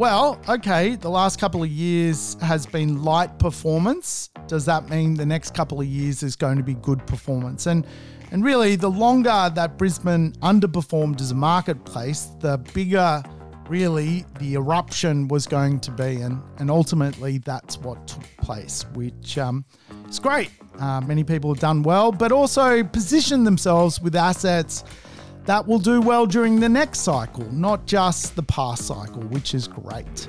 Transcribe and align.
Well, 0.00 0.40
okay, 0.48 0.94
the 0.94 1.10
last 1.10 1.38
couple 1.38 1.62
of 1.62 1.68
years 1.68 2.34
has 2.40 2.64
been 2.64 3.02
light 3.02 3.38
performance. 3.38 4.30
Does 4.46 4.64
that 4.64 4.88
mean 4.88 5.12
the 5.12 5.26
next 5.26 5.52
couple 5.52 5.78
of 5.78 5.86
years 5.86 6.22
is 6.22 6.36
going 6.36 6.56
to 6.56 6.62
be 6.62 6.72
good 6.72 7.06
performance? 7.06 7.66
And 7.66 7.86
and 8.30 8.42
really, 8.42 8.76
the 8.76 8.88
longer 8.88 9.50
that 9.54 9.76
Brisbane 9.76 10.32
underperformed 10.40 11.20
as 11.20 11.32
a 11.32 11.34
marketplace, 11.34 12.30
the 12.40 12.56
bigger 12.72 13.22
really 13.68 14.24
the 14.38 14.54
eruption 14.54 15.28
was 15.28 15.46
going 15.46 15.80
to 15.80 15.90
be. 15.90 16.22
And, 16.22 16.40
and 16.56 16.70
ultimately, 16.70 17.36
that's 17.36 17.76
what 17.76 18.08
took 18.08 18.24
place, 18.38 18.86
which 18.94 19.36
um, 19.36 19.66
is 20.08 20.18
great. 20.18 20.50
Uh, 20.78 21.02
many 21.02 21.24
people 21.24 21.52
have 21.52 21.60
done 21.60 21.82
well, 21.82 22.10
but 22.10 22.32
also 22.32 22.82
positioned 22.84 23.46
themselves 23.46 24.00
with 24.00 24.16
assets 24.16 24.82
that 25.46 25.66
will 25.66 25.78
do 25.78 26.00
well 26.00 26.26
during 26.26 26.60
the 26.60 26.68
next 26.68 27.00
cycle, 27.00 27.50
not 27.52 27.86
just 27.86 28.36
the 28.36 28.42
past 28.42 28.86
cycle, 28.86 29.22
which 29.22 29.54
is 29.54 29.66
great. 29.66 30.28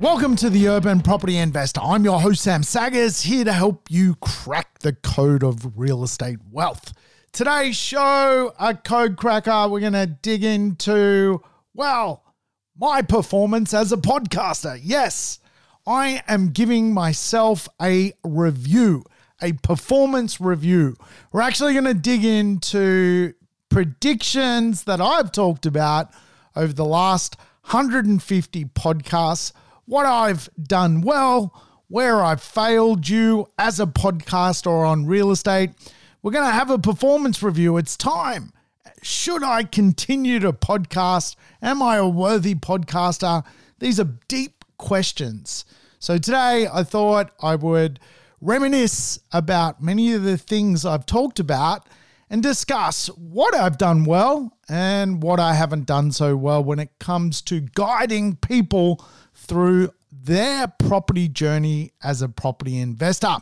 Welcome 0.00 0.36
to 0.36 0.50
the 0.50 0.68
Urban 0.68 1.00
Property 1.00 1.38
Investor. 1.38 1.80
I'm 1.82 2.04
your 2.04 2.20
host, 2.20 2.42
Sam 2.42 2.62
Saggers, 2.62 3.22
here 3.22 3.44
to 3.44 3.52
help 3.52 3.90
you 3.90 4.16
crack 4.16 4.80
the 4.80 4.92
code 4.92 5.42
of 5.42 5.78
real 5.78 6.04
estate 6.04 6.38
wealth. 6.50 6.92
Today's 7.34 7.74
show, 7.74 8.54
a 8.60 8.76
code 8.76 9.16
cracker, 9.16 9.66
we're 9.66 9.80
going 9.80 9.92
to 9.94 10.06
dig 10.06 10.44
into, 10.44 11.42
well, 11.74 12.22
my 12.78 13.02
performance 13.02 13.74
as 13.74 13.90
a 13.90 13.96
podcaster. 13.96 14.78
Yes, 14.80 15.40
I 15.84 16.22
am 16.28 16.50
giving 16.50 16.94
myself 16.94 17.68
a 17.82 18.12
review, 18.22 19.02
a 19.42 19.54
performance 19.54 20.40
review. 20.40 20.96
We're 21.32 21.40
actually 21.40 21.72
going 21.72 21.86
to 21.86 21.94
dig 21.94 22.24
into 22.24 23.34
predictions 23.68 24.84
that 24.84 25.00
I've 25.00 25.32
talked 25.32 25.66
about 25.66 26.10
over 26.54 26.72
the 26.72 26.84
last 26.84 27.34
150 27.62 28.64
podcasts, 28.66 29.50
what 29.86 30.06
I've 30.06 30.48
done 30.62 31.00
well, 31.00 31.52
where 31.88 32.22
I've 32.22 32.40
failed 32.40 33.08
you 33.08 33.48
as 33.58 33.80
a 33.80 33.86
podcaster 33.86 34.86
on 34.86 35.06
real 35.06 35.32
estate 35.32 35.70
we're 36.24 36.32
going 36.32 36.46
to 36.46 36.50
have 36.50 36.70
a 36.70 36.78
performance 36.78 37.42
review. 37.42 37.76
It's 37.76 37.98
time. 37.98 38.50
Should 39.02 39.44
I 39.44 39.62
continue 39.62 40.38
to 40.38 40.54
podcast? 40.54 41.36
Am 41.60 41.82
I 41.82 41.96
a 41.96 42.08
worthy 42.08 42.54
podcaster? 42.54 43.44
These 43.78 44.00
are 44.00 44.08
deep 44.26 44.64
questions. 44.78 45.66
So 45.98 46.16
today 46.16 46.66
I 46.72 46.82
thought 46.82 47.32
I 47.42 47.56
would 47.56 48.00
reminisce 48.40 49.20
about 49.34 49.82
many 49.82 50.14
of 50.14 50.22
the 50.22 50.38
things 50.38 50.86
I've 50.86 51.04
talked 51.04 51.40
about 51.40 51.86
and 52.30 52.42
discuss 52.42 53.08
what 53.08 53.54
I've 53.54 53.76
done 53.76 54.04
well 54.04 54.56
and 54.66 55.22
what 55.22 55.38
I 55.38 55.52
haven't 55.52 55.84
done 55.84 56.10
so 56.10 56.38
well 56.38 56.64
when 56.64 56.78
it 56.78 56.98
comes 56.98 57.42
to 57.42 57.60
guiding 57.60 58.36
people 58.36 59.04
through 59.34 59.90
their 60.22 60.68
property 60.68 61.28
journey 61.28 61.92
as 62.02 62.22
a 62.22 62.28
property 62.28 62.78
investor. 62.78 63.36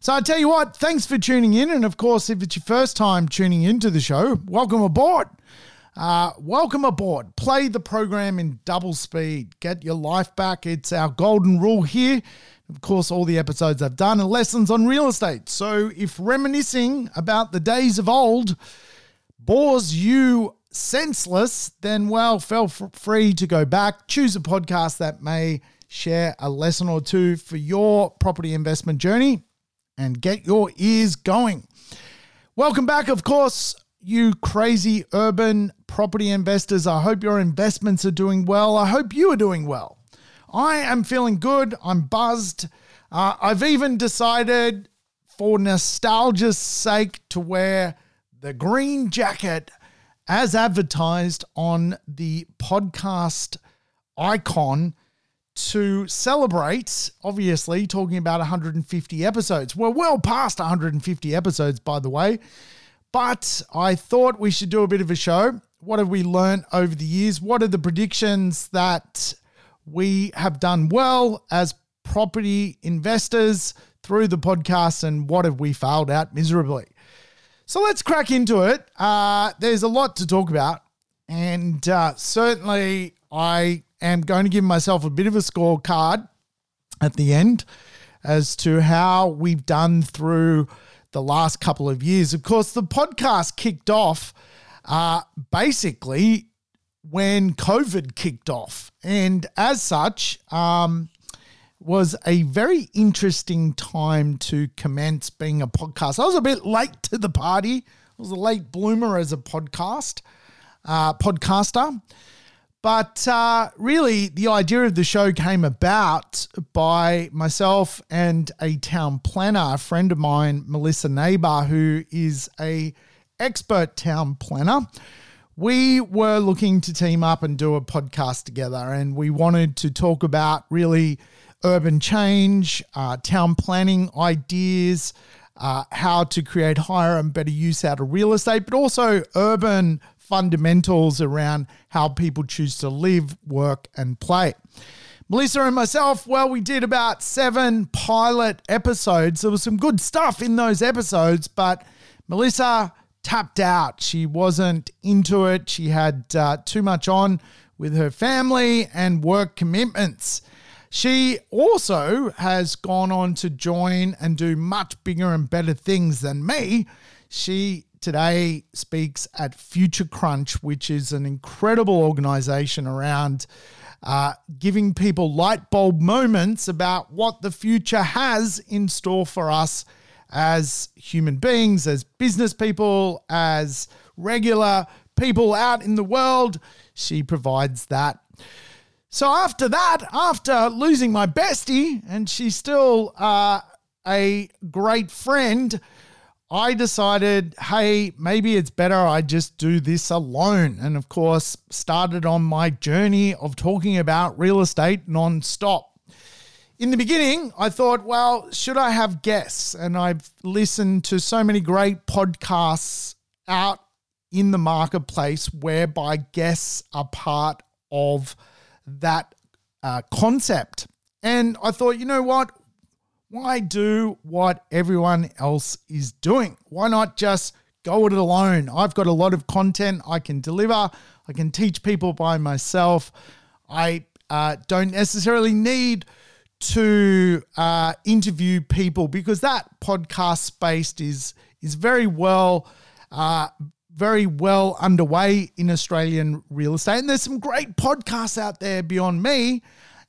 So 0.00 0.12
I 0.12 0.20
tell 0.20 0.38
you 0.38 0.48
what, 0.48 0.76
thanks 0.76 1.06
for 1.06 1.16
tuning 1.16 1.54
in. 1.54 1.70
And 1.70 1.84
of 1.84 1.96
course, 1.96 2.28
if 2.28 2.42
it's 2.42 2.56
your 2.56 2.64
first 2.64 2.96
time 2.96 3.28
tuning 3.28 3.62
into 3.62 3.88
the 3.88 4.00
show, 4.00 4.38
welcome 4.46 4.82
aboard. 4.82 5.28
Uh, 5.96 6.30
welcome 6.38 6.84
aboard. 6.84 7.36
Play 7.36 7.68
the 7.68 7.80
program 7.80 8.38
in 8.38 8.58
double 8.64 8.94
speed. 8.94 9.58
Get 9.60 9.84
your 9.84 9.94
life 9.94 10.34
back. 10.36 10.66
It's 10.66 10.92
our 10.92 11.08
golden 11.08 11.60
rule 11.60 11.82
here. 11.82 12.22
Of 12.68 12.80
course, 12.80 13.10
all 13.10 13.24
the 13.24 13.38
episodes 13.38 13.82
I've 13.82 13.96
done 13.96 14.20
are 14.20 14.26
lessons 14.26 14.70
on 14.70 14.86
real 14.86 15.08
estate. 15.08 15.48
So 15.48 15.90
if 15.94 16.16
reminiscing 16.18 17.10
about 17.14 17.52
the 17.52 17.60
days 17.60 17.98
of 17.98 18.08
old 18.08 18.56
bores 19.38 19.94
you 19.94 20.56
senseless, 20.70 21.72
then 21.82 22.08
well, 22.08 22.40
feel 22.40 22.68
free 22.68 23.34
to 23.34 23.46
go 23.46 23.64
back, 23.64 24.08
choose 24.08 24.34
a 24.34 24.40
podcast 24.40 24.98
that 24.98 25.22
may 25.22 25.60
share 25.92 26.34
a 26.38 26.48
lesson 26.48 26.88
or 26.88 27.02
two 27.02 27.36
for 27.36 27.58
your 27.58 28.10
property 28.12 28.54
investment 28.54 28.98
journey 28.98 29.42
and 29.98 30.22
get 30.22 30.46
your 30.46 30.70
ears 30.76 31.16
going. 31.16 31.66
Welcome 32.56 32.86
back, 32.86 33.08
of 33.08 33.24
course, 33.24 33.74
you 34.00 34.32
crazy 34.36 35.04
urban 35.12 35.70
property 35.86 36.30
investors. 36.30 36.86
I 36.86 37.02
hope 37.02 37.22
your 37.22 37.38
investments 37.38 38.06
are 38.06 38.10
doing 38.10 38.46
well. 38.46 38.74
I 38.74 38.86
hope 38.86 39.12
you 39.12 39.30
are 39.32 39.36
doing 39.36 39.66
well. 39.66 39.98
I 40.50 40.76
am 40.76 41.04
feeling 41.04 41.38
good. 41.38 41.74
I'm 41.84 42.02
buzzed. 42.06 42.68
Uh, 43.10 43.34
I've 43.40 43.62
even 43.62 43.98
decided, 43.98 44.88
for 45.36 45.58
nostalgia's 45.58 46.56
sake, 46.56 47.20
to 47.28 47.38
wear 47.38 47.96
the 48.40 48.54
green 48.54 49.10
jacket 49.10 49.70
as 50.26 50.54
advertised 50.54 51.44
on 51.54 51.98
the 52.08 52.46
podcast 52.58 53.58
icon 54.16 54.94
to 55.54 56.06
celebrate, 56.08 57.10
obviously, 57.22 57.86
talking 57.86 58.16
about 58.16 58.40
150 58.40 59.24
episodes. 59.24 59.76
We're 59.76 59.90
well 59.90 60.18
past 60.18 60.58
150 60.58 61.34
episodes, 61.34 61.80
by 61.80 61.98
the 61.98 62.10
way, 62.10 62.38
but 63.12 63.62
I 63.74 63.94
thought 63.94 64.40
we 64.40 64.50
should 64.50 64.70
do 64.70 64.82
a 64.82 64.88
bit 64.88 65.00
of 65.00 65.10
a 65.10 65.14
show. 65.14 65.60
What 65.80 65.98
have 65.98 66.08
we 66.08 66.22
learned 66.22 66.64
over 66.72 66.94
the 66.94 67.04
years? 67.04 67.40
What 67.40 67.62
are 67.62 67.68
the 67.68 67.78
predictions 67.78 68.68
that 68.68 69.34
we 69.84 70.32
have 70.34 70.60
done 70.60 70.88
well 70.88 71.44
as 71.50 71.74
property 72.04 72.78
investors 72.82 73.74
through 74.02 74.28
the 74.28 74.38
podcast, 74.38 75.04
and 75.04 75.28
what 75.28 75.44
have 75.44 75.60
we 75.60 75.72
failed 75.72 76.10
at 76.10 76.34
miserably? 76.34 76.86
So 77.66 77.80
let's 77.80 78.02
crack 78.02 78.30
into 78.30 78.62
it. 78.62 78.86
Uh, 78.98 79.52
there's 79.60 79.82
a 79.82 79.88
lot 79.88 80.16
to 80.16 80.26
talk 80.26 80.50
about, 80.50 80.80
and 81.28 81.86
uh, 81.88 82.14
certainly 82.16 83.14
I 83.30 83.82
am 84.06 84.20
going 84.22 84.44
to 84.44 84.50
give 84.50 84.64
myself 84.64 85.04
a 85.04 85.10
bit 85.10 85.26
of 85.26 85.36
a 85.36 85.40
scorecard 85.40 86.28
at 87.00 87.16
the 87.16 87.32
end 87.32 87.64
as 88.24 88.54
to 88.56 88.80
how 88.80 89.28
we've 89.28 89.66
done 89.66 90.02
through 90.02 90.68
the 91.12 91.22
last 91.22 91.60
couple 91.60 91.88
of 91.88 92.02
years. 92.02 92.34
Of 92.34 92.42
course, 92.42 92.72
the 92.72 92.82
podcast 92.82 93.56
kicked 93.56 93.90
off 93.90 94.32
uh, 94.84 95.22
basically 95.50 96.46
when 97.08 97.54
COVID 97.54 98.14
kicked 98.14 98.48
off. 98.48 98.92
And 99.02 99.46
as 99.56 99.82
such, 99.82 100.38
um, 100.50 101.08
was 101.80 102.14
a 102.26 102.42
very 102.42 102.88
interesting 102.94 103.74
time 103.74 104.36
to 104.38 104.68
commence 104.76 105.30
being 105.30 105.62
a 105.62 105.66
podcast. 105.66 106.22
I 106.22 106.26
was 106.26 106.36
a 106.36 106.40
bit 106.40 106.64
late 106.64 107.02
to 107.04 107.18
the 107.18 107.28
party. 107.28 107.84
I 107.86 108.22
was 108.22 108.30
a 108.30 108.36
late 108.36 108.70
bloomer 108.70 109.18
as 109.18 109.32
a 109.32 109.36
podcast 109.36 110.22
uh, 110.84 111.14
podcaster. 111.14 112.00
But 112.82 113.28
uh, 113.28 113.70
really, 113.78 114.26
the 114.26 114.48
idea 114.48 114.82
of 114.82 114.96
the 114.96 115.04
show 115.04 115.32
came 115.32 115.64
about 115.64 116.48
by 116.72 117.30
myself 117.32 118.02
and 118.10 118.50
a 118.60 118.76
town 118.76 119.20
planner, 119.20 119.74
a 119.74 119.78
friend 119.78 120.10
of 120.10 120.18
mine, 120.18 120.64
Melissa 120.66 121.08
Neighbor, 121.08 121.62
who 121.62 122.02
is 122.10 122.50
a 122.60 122.92
expert 123.38 123.96
town 123.96 124.34
planner. 124.34 124.80
We 125.54 126.00
were 126.00 126.38
looking 126.38 126.80
to 126.80 126.92
team 126.92 127.22
up 127.22 127.44
and 127.44 127.56
do 127.56 127.76
a 127.76 127.80
podcast 127.80 128.44
together, 128.44 128.92
and 128.92 129.14
we 129.14 129.30
wanted 129.30 129.76
to 129.76 129.90
talk 129.92 130.24
about 130.24 130.64
really 130.68 131.20
urban 131.62 132.00
change, 132.00 132.82
uh, 132.96 133.16
town 133.18 133.54
planning 133.54 134.10
ideas, 134.18 135.14
uh, 135.56 135.84
how 135.92 136.24
to 136.24 136.42
create 136.42 136.78
higher 136.78 137.16
and 137.18 137.32
better 137.32 137.50
use 137.50 137.84
out 137.84 138.00
of 138.00 138.12
real 138.12 138.32
estate, 138.32 138.64
but 138.64 138.74
also 138.74 139.22
urban 139.36 140.00
fundamentals 140.22 141.20
around 141.20 141.66
how 141.88 142.08
people 142.08 142.44
choose 142.44 142.78
to 142.78 142.88
live, 142.88 143.36
work, 143.46 143.88
and 143.96 144.18
play. 144.18 144.54
Melissa 145.28 145.62
and 145.62 145.74
myself, 145.74 146.26
well, 146.26 146.48
we 146.48 146.60
did 146.60 146.84
about 146.84 147.22
seven 147.22 147.86
pilot 147.86 148.60
episodes. 148.68 149.40
There 149.40 149.50
was 149.50 149.62
some 149.62 149.76
good 149.76 150.00
stuff 150.00 150.42
in 150.42 150.56
those 150.56 150.82
episodes, 150.82 151.48
but 151.48 151.84
Melissa 152.28 152.92
tapped 153.22 153.60
out. 153.60 154.02
She 154.02 154.26
wasn't 154.26 154.90
into 155.02 155.46
it. 155.46 155.68
She 155.68 155.88
had 155.88 156.24
uh, 156.36 156.58
too 156.64 156.82
much 156.82 157.08
on 157.08 157.40
with 157.78 157.96
her 157.96 158.10
family 158.10 158.88
and 158.92 159.24
work 159.24 159.56
commitments. 159.56 160.42
She 160.90 161.38
also 161.50 162.30
has 162.32 162.76
gone 162.76 163.10
on 163.10 163.34
to 163.36 163.48
join 163.48 164.14
and 164.20 164.36
do 164.36 164.56
much 164.56 165.02
bigger 165.04 165.32
and 165.32 165.48
better 165.48 165.72
things 165.72 166.20
than 166.20 166.44
me. 166.44 166.86
She 167.30 167.86
today 168.02 168.64
speaks 168.74 169.28
at 169.38 169.54
Future 169.54 170.04
Crunch, 170.04 170.62
which 170.62 170.90
is 170.90 171.12
an 171.12 171.24
incredible 171.24 172.02
organization 172.02 172.86
around 172.86 173.46
uh, 174.02 174.34
giving 174.58 174.92
people 174.92 175.32
light 175.32 175.70
bulb 175.70 176.00
moments 176.00 176.68
about 176.68 177.12
what 177.12 177.40
the 177.40 177.52
future 177.52 178.02
has 178.02 178.58
in 178.68 178.88
store 178.88 179.24
for 179.24 179.50
us 179.50 179.84
as 180.30 180.88
human 180.96 181.36
beings, 181.36 181.86
as 181.86 182.02
business 182.02 182.52
people, 182.52 183.24
as 183.30 183.86
regular 184.16 184.86
people 185.16 185.54
out 185.54 185.84
in 185.84 185.94
the 185.94 186.04
world. 186.04 186.58
She 186.94 187.22
provides 187.22 187.86
that. 187.86 188.18
So 189.08 189.28
after 189.28 189.68
that, 189.68 189.98
after 190.12 190.68
losing 190.70 191.12
my 191.12 191.26
bestie, 191.26 192.02
and 192.08 192.28
she's 192.28 192.56
still 192.56 193.14
uh, 193.18 193.60
a 194.06 194.48
great 194.70 195.10
friend, 195.10 195.78
I 196.52 196.74
decided, 196.74 197.54
hey, 197.58 198.12
maybe 198.18 198.56
it's 198.56 198.68
better 198.68 198.94
I 198.94 199.22
just 199.22 199.56
do 199.56 199.80
this 199.80 200.10
alone. 200.10 200.76
And 200.82 200.98
of 200.98 201.08
course, 201.08 201.56
started 201.70 202.26
on 202.26 202.42
my 202.42 202.68
journey 202.68 203.34
of 203.34 203.56
talking 203.56 203.96
about 203.96 204.38
real 204.38 204.60
estate 204.60 205.08
nonstop. 205.08 205.84
In 206.78 206.90
the 206.90 206.98
beginning, 206.98 207.54
I 207.58 207.70
thought, 207.70 208.04
well, 208.04 208.50
should 208.50 208.76
I 208.76 208.90
have 208.90 209.22
guests? 209.22 209.74
And 209.74 209.96
I've 209.96 210.28
listened 210.42 211.04
to 211.04 211.18
so 211.20 211.42
many 211.42 211.60
great 211.60 212.04
podcasts 212.06 213.14
out 213.48 213.78
in 214.30 214.50
the 214.50 214.58
marketplace 214.58 215.46
whereby 215.54 216.18
guests 216.18 216.82
are 216.92 217.08
part 217.08 217.62
of 217.90 218.36
that 218.86 219.34
uh, 219.82 220.02
concept. 220.12 220.86
And 221.22 221.56
I 221.62 221.70
thought, 221.70 221.98
you 221.98 222.04
know 222.04 222.22
what? 222.22 222.50
Why 223.32 223.60
do 223.60 224.18
what 224.24 224.66
everyone 224.70 225.30
else 225.38 225.78
is 225.88 226.12
doing? 226.12 226.58
Why 226.68 226.88
not 226.88 227.16
just 227.16 227.54
go 227.82 228.06
it 228.06 228.12
alone? 228.12 228.68
I've 228.68 228.92
got 228.92 229.06
a 229.06 229.12
lot 229.12 229.32
of 229.32 229.46
content 229.46 230.02
I 230.06 230.18
can 230.18 230.42
deliver. 230.42 230.74
I 230.74 231.32
can 231.34 231.50
teach 231.50 231.82
people 231.82 232.12
by 232.12 232.36
myself. 232.36 233.10
I 233.70 234.04
uh, 234.28 234.56
don't 234.66 234.90
necessarily 234.90 235.54
need 235.54 236.04
to 236.60 237.42
uh, 237.56 237.94
interview 238.04 238.60
people 238.60 239.08
because 239.08 239.40
that 239.40 239.66
podcast 239.80 240.40
space 240.40 240.92
is 241.00 241.32
is 241.62 241.74
very 241.74 242.06
well 242.06 242.68
uh, 243.12 243.48
very 243.96 244.26
well 244.26 244.76
underway 244.78 245.50
in 245.56 245.70
Australian 245.70 246.44
real 246.50 246.74
estate. 246.74 246.98
And 246.98 247.08
there's 247.08 247.22
some 247.22 247.38
great 247.38 247.76
podcasts 247.76 248.36
out 248.36 248.60
there 248.60 248.82
beyond 248.82 249.22
me. 249.22 249.62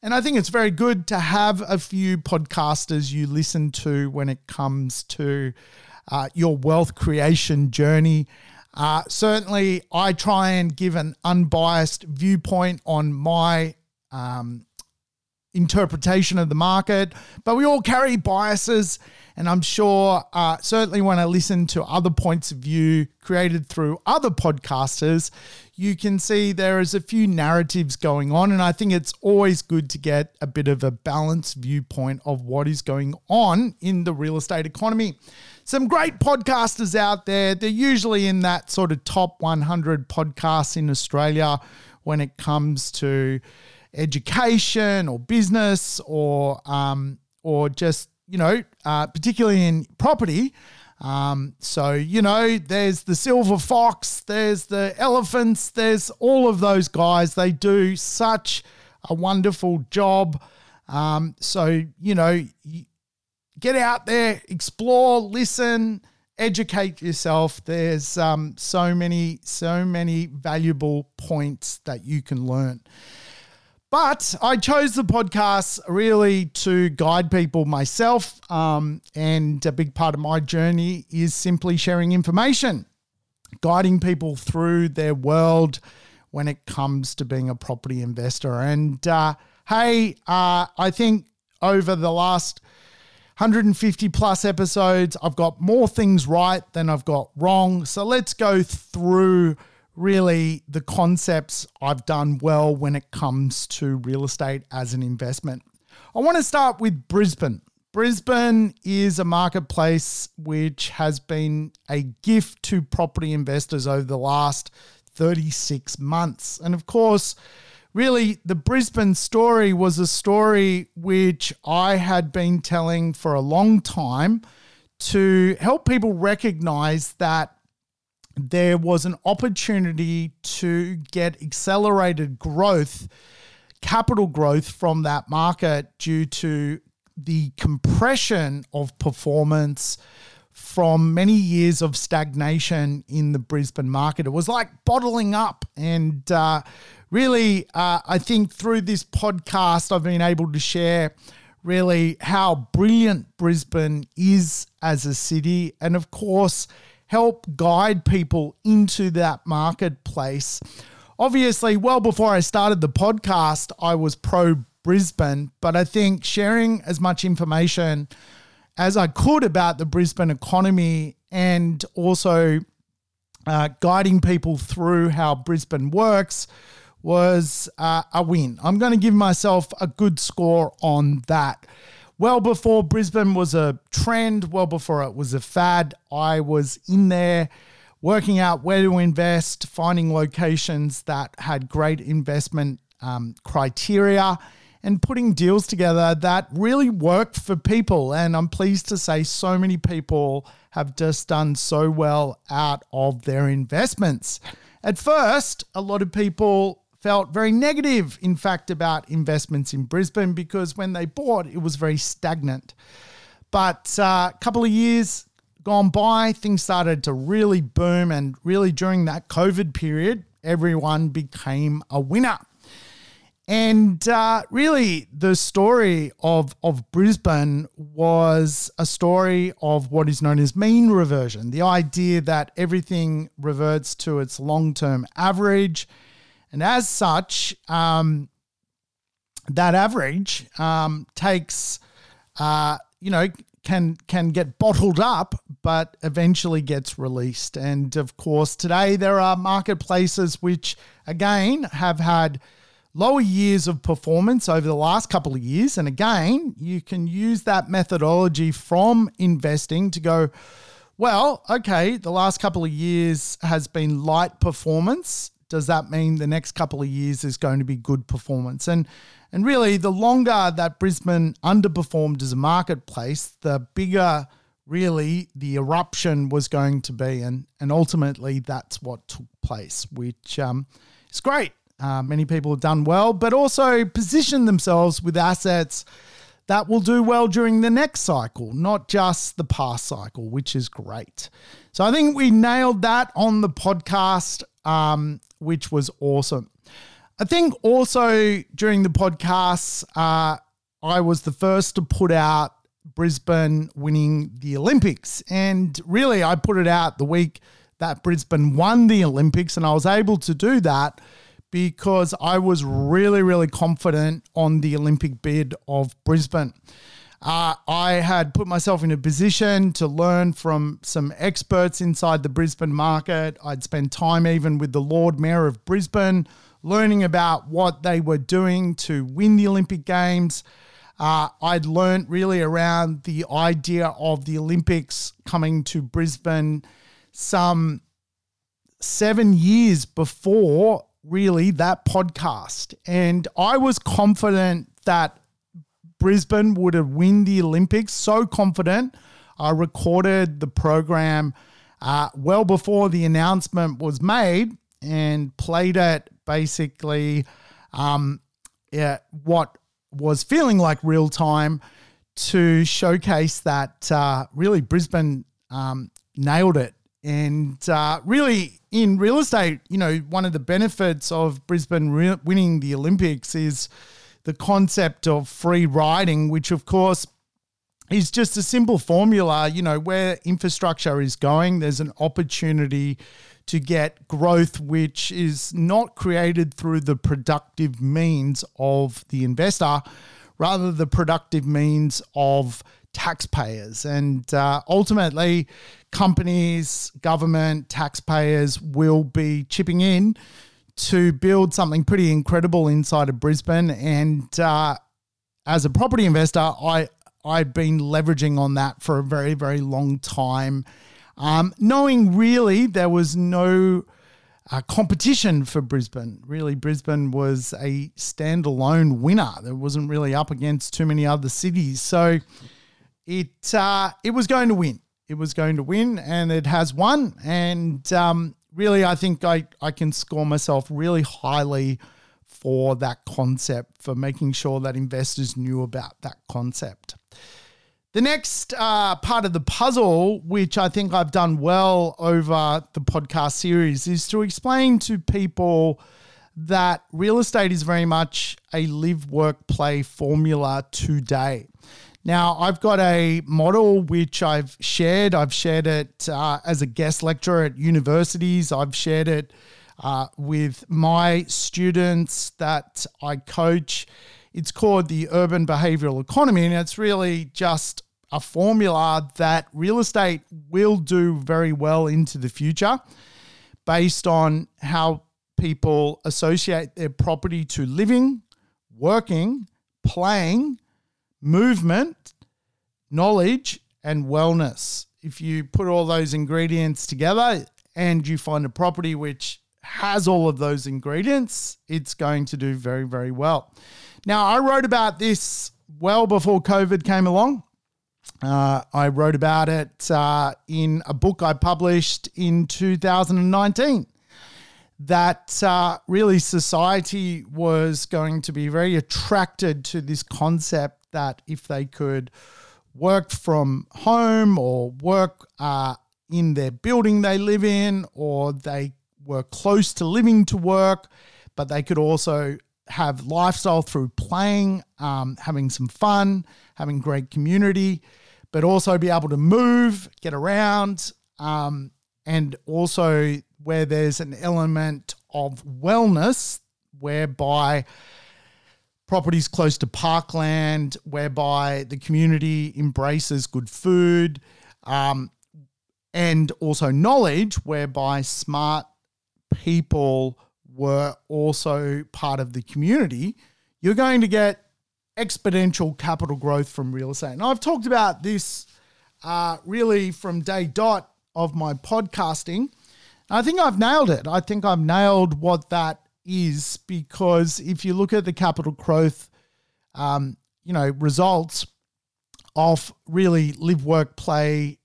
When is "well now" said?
493.12-494.26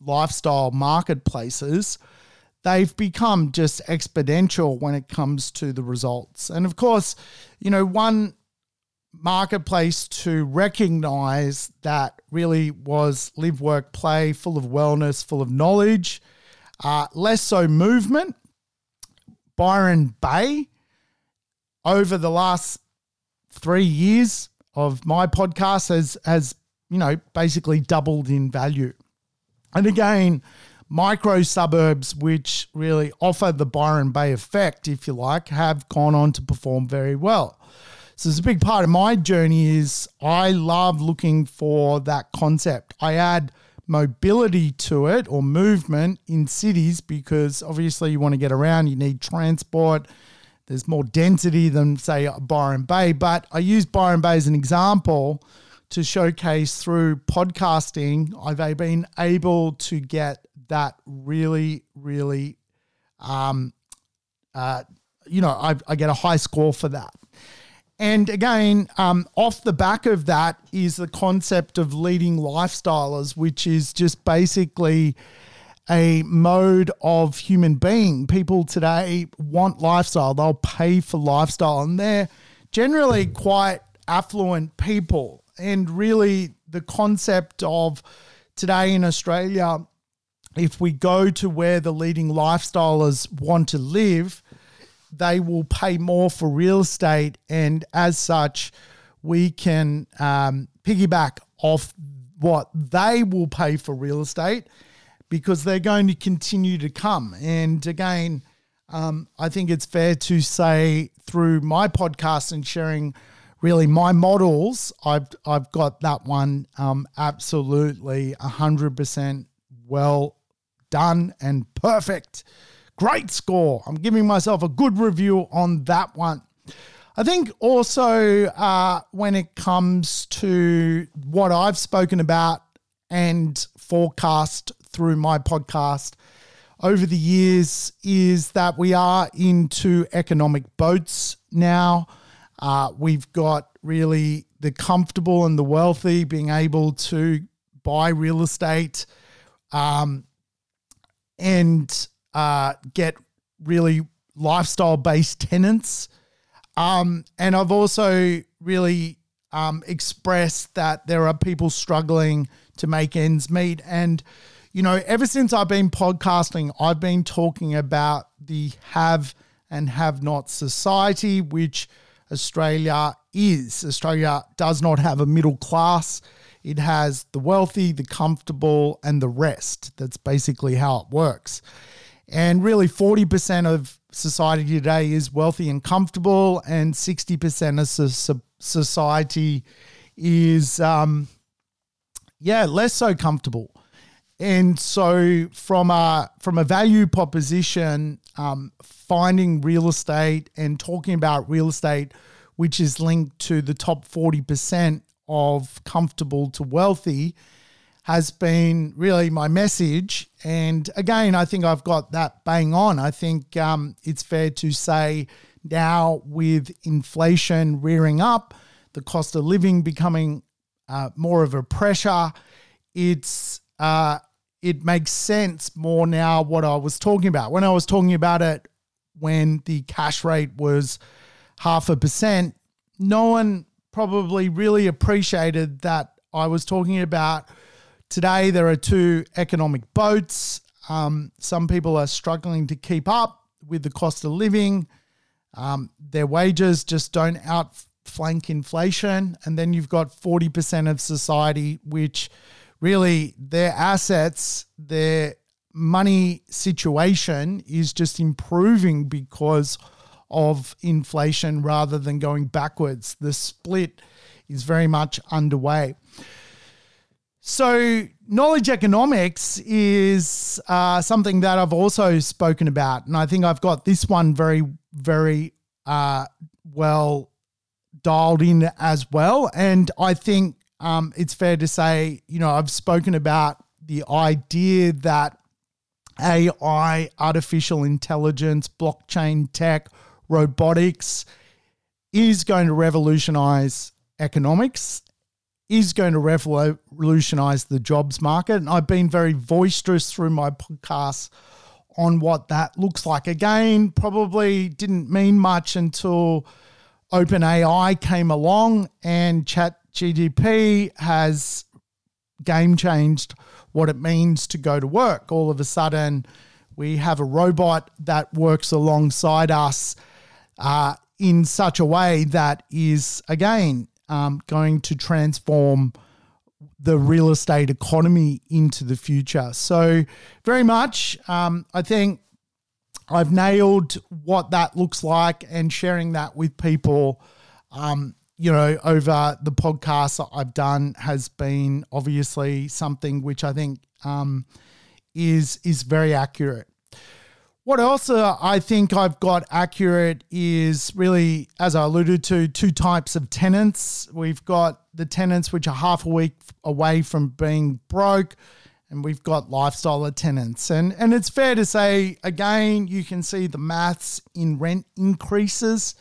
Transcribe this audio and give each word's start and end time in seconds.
lifestyle 0.00 0.70
marketplaces, 0.70 1.98
they've 2.64 2.96
become 2.96 3.52
just 3.52 3.84
exponential 3.86 4.80
when 4.80 4.94
it 4.94 5.08
comes 5.08 5.50
to 5.52 5.72
the 5.72 5.82
results. 5.82 6.50
And 6.50 6.66
of 6.66 6.76
course, 6.76 7.16
you 7.58 7.70
know, 7.70 7.84
one 7.84 8.34
marketplace 9.12 10.08
to 10.08 10.44
recognize 10.44 11.70
that 11.82 12.20
really 12.30 12.70
was 12.70 13.30
live, 13.36 13.60
work, 13.60 13.92
play, 13.92 14.32
full 14.32 14.56
of 14.56 14.64
wellness, 14.64 15.24
full 15.24 15.42
of 15.42 15.50
knowledge, 15.50 16.22
uh, 16.82 17.06
less 17.14 17.42
so 17.42 17.68
movement. 17.68 18.34
Byron 19.56 20.14
Bay, 20.20 20.68
over 21.84 22.18
the 22.18 22.30
last 22.30 22.80
three 23.50 23.84
years 23.84 24.48
of 24.74 25.04
my 25.04 25.26
podcast, 25.26 25.88
has 25.88 26.16
has 26.24 26.54
you 26.90 26.98
know 26.98 27.16
basically 27.34 27.80
doubled 27.80 28.28
in 28.28 28.50
value. 28.50 28.92
And 29.74 29.86
again, 29.86 30.42
micro 30.88 31.42
suburbs, 31.42 32.14
which 32.14 32.68
really 32.74 33.12
offer 33.20 33.52
the 33.52 33.64
Byron 33.64 34.10
Bay 34.10 34.32
effect, 34.32 34.86
if 34.86 35.06
you 35.06 35.14
like, 35.14 35.48
have 35.48 35.88
gone 35.88 36.14
on 36.14 36.32
to 36.32 36.42
perform 36.42 36.86
very 36.86 37.16
well. 37.16 37.58
So 38.16 38.28
it's 38.28 38.38
a 38.38 38.42
big 38.42 38.60
part 38.60 38.84
of 38.84 38.90
my 38.90 39.16
journey 39.16 39.78
is 39.78 40.08
I 40.20 40.50
love 40.50 41.00
looking 41.00 41.46
for 41.46 41.98
that 42.00 42.30
concept. 42.32 42.94
I 43.00 43.14
add 43.14 43.52
mobility 43.86 44.70
to 44.70 45.06
it 45.06 45.26
or 45.28 45.42
movement 45.42 46.20
in 46.26 46.46
cities 46.46 47.00
because 47.00 47.62
obviously 47.62 48.12
you 48.12 48.20
want 48.20 48.34
to 48.34 48.38
get 48.38 48.52
around, 48.52 48.88
you 48.88 48.96
need 48.96 49.20
transport. 49.20 50.06
There's 50.72 50.88
more 50.88 51.04
density 51.04 51.68
than, 51.68 51.98
say, 51.98 52.30
Byron 52.40 52.84
Bay. 52.84 53.12
But 53.12 53.46
I 53.52 53.58
use 53.58 53.84
Byron 53.84 54.22
Bay 54.22 54.38
as 54.38 54.46
an 54.46 54.54
example 54.54 55.42
to 55.90 56.02
showcase 56.02 56.82
through 56.82 57.16
podcasting. 57.16 58.32
I've 58.42 58.78
been 58.78 59.06
able 59.18 59.72
to 59.72 60.00
get 60.00 60.46
that 60.68 60.94
really, 61.04 61.82
really, 61.94 62.56
um, 63.20 63.74
uh, 64.54 64.84
you 65.26 65.42
know, 65.42 65.50
I, 65.50 65.76
I 65.86 65.94
get 65.94 66.08
a 66.08 66.14
high 66.14 66.36
score 66.36 66.72
for 66.72 66.88
that. 66.88 67.12
And 67.98 68.30
again, 68.30 68.88
um, 68.96 69.26
off 69.36 69.62
the 69.64 69.74
back 69.74 70.06
of 70.06 70.24
that 70.24 70.56
is 70.72 70.96
the 70.96 71.06
concept 71.06 71.76
of 71.76 71.92
leading 71.92 72.38
lifestylers, 72.38 73.36
which 73.36 73.66
is 73.66 73.92
just 73.92 74.24
basically 74.24 75.16
a 75.90 76.22
mode 76.24 76.90
of 77.00 77.38
human 77.38 77.74
being. 77.74 78.26
People 78.26 78.64
today 78.64 79.26
want 79.38 79.80
lifestyle, 79.80 80.34
they'll 80.34 80.54
pay 80.54 81.00
for 81.00 81.18
lifestyle, 81.18 81.80
and 81.80 81.98
they're 81.98 82.28
generally 82.70 83.26
quite 83.26 83.80
affluent 84.08 84.76
people. 84.76 85.44
And 85.58 85.88
really, 85.90 86.54
the 86.68 86.80
concept 86.80 87.62
of 87.62 88.02
today 88.56 88.94
in 88.94 89.04
Australia, 89.04 89.86
if 90.56 90.80
we 90.80 90.92
go 90.92 91.30
to 91.30 91.48
where 91.48 91.80
the 91.80 91.92
leading 91.92 92.28
lifestylers 92.28 93.30
want 93.40 93.68
to 93.70 93.78
live, 93.78 94.42
they 95.14 95.40
will 95.40 95.64
pay 95.64 95.98
more 95.98 96.30
for 96.30 96.48
real 96.48 96.80
estate. 96.80 97.38
And 97.48 97.84
as 97.92 98.18
such, 98.18 98.72
we 99.22 99.50
can 99.50 100.06
um, 100.18 100.68
piggyback 100.84 101.38
off 101.58 101.92
what 102.38 102.70
they 102.74 103.22
will 103.22 103.46
pay 103.46 103.76
for 103.76 103.94
real 103.94 104.20
estate 104.20 104.64
because 105.32 105.64
they're 105.64 105.78
going 105.80 106.06
to 106.06 106.14
continue 106.14 106.76
to 106.76 106.90
come. 106.90 107.34
And 107.40 107.86
again, 107.86 108.42
um, 108.90 109.28
I 109.38 109.48
think 109.48 109.70
it's 109.70 109.86
fair 109.86 110.14
to 110.14 110.42
say 110.42 111.08
through 111.26 111.62
my 111.62 111.88
podcast 111.88 112.52
and 112.52 112.66
sharing 112.66 113.14
really 113.62 113.86
my 113.86 114.12
models, 114.12 114.92
I've 115.06 115.28
I've 115.46 115.72
got 115.72 116.02
that 116.02 116.26
one 116.26 116.66
um, 116.76 117.08
absolutely 117.16 118.34
hundred 118.38 118.94
percent 118.94 119.46
well 119.88 120.36
done 120.90 121.34
and 121.40 121.64
perfect. 121.76 122.44
Great 122.98 123.30
score. 123.30 123.82
I'm 123.86 123.94
giving 123.94 124.26
myself 124.26 124.62
a 124.62 124.68
good 124.68 124.98
review 124.98 125.48
on 125.50 125.84
that 125.84 126.14
one. 126.14 126.42
I 127.16 127.22
think 127.22 127.50
also 127.58 128.44
uh, 128.48 129.00
when 129.12 129.34
it 129.34 129.54
comes 129.54 130.26
to 130.26 131.06
what 131.24 131.52
I've 131.52 131.78
spoken 131.78 132.20
about 132.20 132.60
and 133.08 133.66
forecast 133.78 134.72
through 134.92 135.16
my 135.16 135.38
podcast 135.38 136.14
over 136.82 137.06
the 137.06 137.16
years 137.16 137.92
is 138.02 138.52
that 138.52 138.76
we 138.76 138.92
are 138.92 139.30
into 139.34 140.04
economic 140.12 140.64
boats 140.76 141.36
now. 141.52 142.06
Uh, 142.58 142.90
we've 142.98 143.32
got 143.32 143.68
really 143.82 144.46
the 144.60 144.72
comfortable 144.72 145.46
and 145.46 145.58
the 145.58 145.64
wealthy 145.64 146.24
being 146.24 146.50
able 146.50 146.92
to 146.92 147.40
buy 147.82 148.08
real 148.08 148.42
estate 148.42 149.06
um, 149.72 150.24
and 151.38 152.08
uh, 152.34 152.74
get 152.94 153.14
really 153.62 154.00
lifestyle 154.36 154.96
based 154.96 155.40
tenants. 155.40 156.08
Um, 156.76 157.24
and 157.38 157.54
I've 157.54 157.72
also 157.72 158.42
really 158.60 159.18
um, 159.52 159.82
expressed 159.86 160.74
that 160.74 161.06
there 161.06 161.26
are 161.26 161.36
people 161.36 161.70
struggling 161.70 162.48
to 162.78 162.86
make 162.86 163.16
ends 163.16 163.50
meet. 163.50 163.82
And, 163.84 164.22
you 164.72 164.82
know, 164.82 165.02
ever 165.06 165.26
since 165.26 165.52
I've 165.52 165.68
been 165.68 165.90
podcasting, 165.90 166.72
I've 166.80 167.00
been 167.00 167.24
talking 167.24 167.74
about 167.74 168.28
the 168.40 168.72
have 168.90 169.34
and 169.70 169.88
have 169.90 170.22
not 170.22 170.48
society, 170.48 171.40
which 171.42 171.88
Australia 172.30 173.14
is. 173.34 173.84
Australia 173.84 174.42
does 174.56 174.80
not 174.80 174.98
have 174.98 175.20
a 175.20 175.26
middle 175.26 175.58
class. 175.58 176.22
It 176.62 176.78
has 176.78 177.26
the 177.32 177.38
wealthy, 177.38 177.92
the 177.92 178.04
comfortable, 178.04 178.98
and 179.04 179.20
the 179.20 179.28
rest. 179.28 179.96
That's 179.98 180.16
basically 180.16 180.76
how 180.76 181.00
it 181.00 181.06
works. 181.14 181.60
And 182.28 182.64
really, 182.64 182.88
40% 182.88 183.66
of 183.66 183.98
society 184.10 184.64
today 184.64 185.12
is 185.12 185.32
wealthy 185.32 185.68
and 185.68 185.84
comfortable, 185.84 186.62
and 186.66 186.94
60% 186.94 187.78
of 187.78 188.42
society 188.58 189.64
is, 190.16 190.80
um, 190.80 191.28
yeah, 192.38 192.64
less 192.64 192.94
so 192.94 193.14
comfortable. 193.14 193.70
And 194.42 194.76
so, 194.76 195.46
from 195.52 195.92
a 195.92 196.28
from 196.40 196.58
a 196.58 196.64
value 196.64 197.06
proposition, 197.06 198.18
um, 198.36 198.72
finding 198.82 199.60
real 199.60 199.88
estate 199.88 200.50
and 200.56 200.80
talking 200.80 201.14
about 201.14 201.48
real 201.48 201.68
estate, 201.68 202.12
which 202.56 202.80
is 202.80 202.98
linked 202.98 203.38
to 203.46 203.62
the 203.62 203.72
top 203.72 204.04
forty 204.04 204.40
percent 204.40 205.04
of 205.28 205.80
comfortable 205.84 206.50
to 206.50 206.64
wealthy, 206.64 207.36
has 208.02 208.32
been 208.32 208.92
really 208.96 209.30
my 209.30 209.46
message. 209.46 210.28
And 210.42 210.90
again, 210.96 211.36
I 211.36 211.44
think 211.44 211.64
I've 211.64 211.84
got 211.84 212.10
that 212.10 212.44
bang 212.44 212.74
on. 212.74 212.98
I 212.98 213.12
think 213.12 213.56
um, 213.56 213.94
it's 214.02 214.24
fair 214.24 214.50
to 214.50 214.72
say 214.72 215.28
now 215.62 216.20
with 216.24 216.72
inflation 216.82 217.80
rearing 217.80 218.20
up, 218.20 218.54
the 218.94 219.02
cost 219.02 219.36
of 219.36 219.44
living 219.44 219.82
becoming 219.82 220.42
uh, 220.88 221.10
more 221.14 221.44
of 221.44 221.54
a 221.54 221.62
pressure, 221.62 222.32
it's 222.92 223.60
uh, 223.78 224.18
it 224.62 224.84
makes 224.84 225.10
sense 225.10 225.76
more 225.76 226.06
now 226.06 226.42
what 226.42 226.64
I 226.64 226.76
was 226.76 226.98
talking 226.98 227.28
about. 227.28 227.52
When 227.52 227.64
I 227.64 227.70
was 227.70 227.84
talking 227.84 228.14
about 228.14 228.42
it 228.42 228.68
when 229.18 229.62
the 229.66 229.82
cash 229.82 230.24
rate 230.24 230.54
was 230.56 230.98
half 231.60 231.88
a 231.88 231.96
percent, 231.96 232.56
no 232.98 233.26
one 233.26 233.66
probably 233.92 234.48
really 234.48 234.86
appreciated 234.86 235.82
that 235.82 236.12
I 236.32 236.46
was 236.46 236.64
talking 236.64 237.00
about– 237.00 237.48
Today, 238.12 238.50
there 238.50 238.68
are 238.68 238.76
two 238.76 239.24
economic 239.38 239.94
boats. 239.94 240.60
Um, 240.90 241.32
some 241.38 241.66
people 241.66 241.96
are 241.96 242.06
struggling 242.06 242.66
to 242.66 242.76
keep 242.76 243.08
up 243.08 243.46
with 243.66 243.82
the 243.82 243.88
cost 243.88 244.26
of 244.26 244.32
living. 244.32 244.86
Um, 245.54 245.88
their 245.98 246.26
wages 246.26 246.84
just 246.84 247.14
don't 247.14 247.38
outflank 247.46 248.50
inflation. 248.50 249.38
And 249.46 249.58
then 249.58 249.72
you've 249.72 249.88
got 249.88 250.12
40% 250.12 250.90
of 250.90 251.00
society, 251.00 251.80
which 251.86 252.28
really 252.82 253.34
their 253.38 253.70
assets, 253.70 254.66
their 254.76 255.36
money 255.72 256.42
situation 256.50 257.62
is 257.66 257.94
just 257.94 258.20
improving 258.20 259.04
because 259.08 259.78
of 260.30 260.74
inflation 260.82 261.62
rather 261.62 261.96
than 261.96 262.18
going 262.18 262.46
backwards. 262.46 263.16
The 263.20 263.32
split 263.32 264.02
is 264.48 264.64
very 264.64 264.88
much 264.88 265.20
underway. 265.30 265.94
So, 267.40 268.06
knowledge 268.28 268.68
economics 268.68 269.58
is 269.60 270.60
uh, 270.68 271.02
something 271.02 271.40
that 271.40 271.58
I've 271.58 271.72
also 271.72 272.18
spoken 272.18 272.68
about. 272.68 273.06
And 273.06 273.16
I 273.16 273.26
think 273.26 273.44
I've 273.44 273.60
got 273.60 273.84
this 273.84 274.08
one 274.08 274.34
very, 274.34 274.62
very 274.92 275.52
uh, 275.86 276.26
well 276.72 277.32
dialed 278.02 278.42
in 278.42 278.70
as 278.78 279.10
well. 279.10 279.50
And 279.54 279.90
I 279.98 280.14
think 280.14 280.56
um, 280.82 281.12
it's 281.16 281.32
fair 281.32 281.56
to 281.56 281.68
say, 281.68 282.22
you 282.26 282.40
know, 282.40 282.50
I've 282.50 282.70
spoken 282.70 283.14
about 283.14 283.64
the 283.84 284.04
idea 284.10 284.92
that 284.92 285.38
AI, 286.20 287.08
artificial 287.18 287.84
intelligence, 287.84 288.68
blockchain 288.68 289.48
tech, 289.52 289.88
robotics 290.28 291.24
is 292.12 292.44
going 292.44 292.66
to 292.66 292.72
revolutionize 292.72 293.92
economics, 294.18 295.02
is 295.68 295.92
going 295.92 296.12
to 296.14 296.18
revolutionize 296.18 297.64
the 297.64 297.80
jobs 297.80 298.20
market. 298.20 298.56
And 298.56 298.68
I've 298.68 298.86
been 298.88 299.08
very 299.08 299.32
boisterous 299.32 300.12
through 300.12 300.30
my 300.30 300.50
podcasts 300.50 301.30
on 301.96 302.18
what 302.18 302.48
that 302.48 302.76
looks 302.76 303.06
like. 303.06 303.28
Again, 303.28 303.92
probably 303.92 304.68
didn't 304.68 305.10
mean 305.10 305.38
much 305.38 305.76
until 305.76 306.46
OpenAI 307.12 308.00
came 308.00 308.30
along 308.30 308.88
and 309.04 309.46
ChatGPT 309.94 310.90
has 310.98 311.64
game 312.44 312.76
changed 312.76 313.34
what 313.72 313.88
it 313.88 313.96
means 313.96 314.46
to 314.48 314.58
go 314.58 314.80
to 314.80 314.86
work. 314.86 315.32
All 315.32 315.50
of 315.50 315.60
a 315.60 315.64
sudden, 315.64 316.26
we 316.76 316.96
have 316.96 317.20
a 317.20 317.24
robot 317.24 317.90
that 318.00 318.32
works 318.34 318.72
alongside 318.72 319.50
us 319.50 319.96
uh, 320.58 320.94
in 321.18 321.44
such 321.44 321.80
a 321.80 321.84
way 321.84 322.24
that 322.24 322.64
is, 322.70 323.22
again, 323.28 323.88
um, 324.08 324.40
going 324.46 324.80
to 324.82 324.94
transform 324.94 325.92
the 326.78 326.98
real 326.98 327.30
estate 327.30 327.70
economy 327.70 328.42
into 328.50 328.84
the 328.84 328.96
future. 328.96 329.50
So, 329.52 330.04
very 330.44 330.62
much, 330.62 331.16
um, 331.28 331.64
I 331.72 331.82
think 331.82 332.20
I've 333.08 333.32
nailed 333.32 333.94
what 334.08 334.50
that 334.50 334.76
looks 334.76 335.04
like 335.04 335.44
and 335.48 335.72
sharing 335.72 336.12
that 336.12 336.36
with 336.36 336.56
people. 336.56 337.22
Um, 337.70 338.14
you 338.42 338.50
know, 338.50 338.76
over 338.82 339.38
the 339.40 339.52
podcasts 339.52 340.28
I've 340.34 340.52
done 340.52 340.96
has 340.98 341.28
been 341.28 341.84
obviously 341.92 342.66
something 342.66 343.22
which 343.22 343.44
I 343.44 343.52
think 343.52 343.78
um, 344.04 344.46
is 345.14 345.60
is 345.62 345.84
very 345.84 346.12
accurate. 346.12 346.66
What 347.62 347.78
else 347.78 348.10
uh, 348.10 348.34
I 348.42 348.58
think 348.58 348.94
I've 348.94 349.20
got 349.20 349.44
accurate 349.52 350.24
is 350.32 350.90
really, 350.96 351.50
as 351.60 351.76
I 351.76 351.84
alluded 351.84 352.24
to, 352.24 352.48
two 352.48 352.72
types 352.72 353.14
of 353.14 353.30
tenants. 353.30 354.08
We've 354.12 354.44
got 354.44 354.80
the 354.92 355.06
tenants 355.06 355.52
which 355.52 355.68
are 355.68 355.76
half 355.76 356.04
a 356.04 356.08
week 356.08 356.34
away 356.64 357.02
from 357.02 357.28
being 357.28 357.78
broke, 357.86 358.34
and 358.90 359.04
we've 359.04 359.22
got 359.22 359.50
lifestyle 359.50 360.10
tenants. 360.10 360.68
And 360.68 360.96
and 360.98 361.14
it's 361.14 361.28
fair 361.28 361.54
to 361.54 361.64
say, 361.64 362.18
again, 362.24 362.88
you 362.88 363.04
can 363.04 363.22
see 363.22 363.46
the 363.46 363.58
maths 363.58 364.20
in 364.34 364.58
rent 364.58 364.84
increases. 364.96 365.94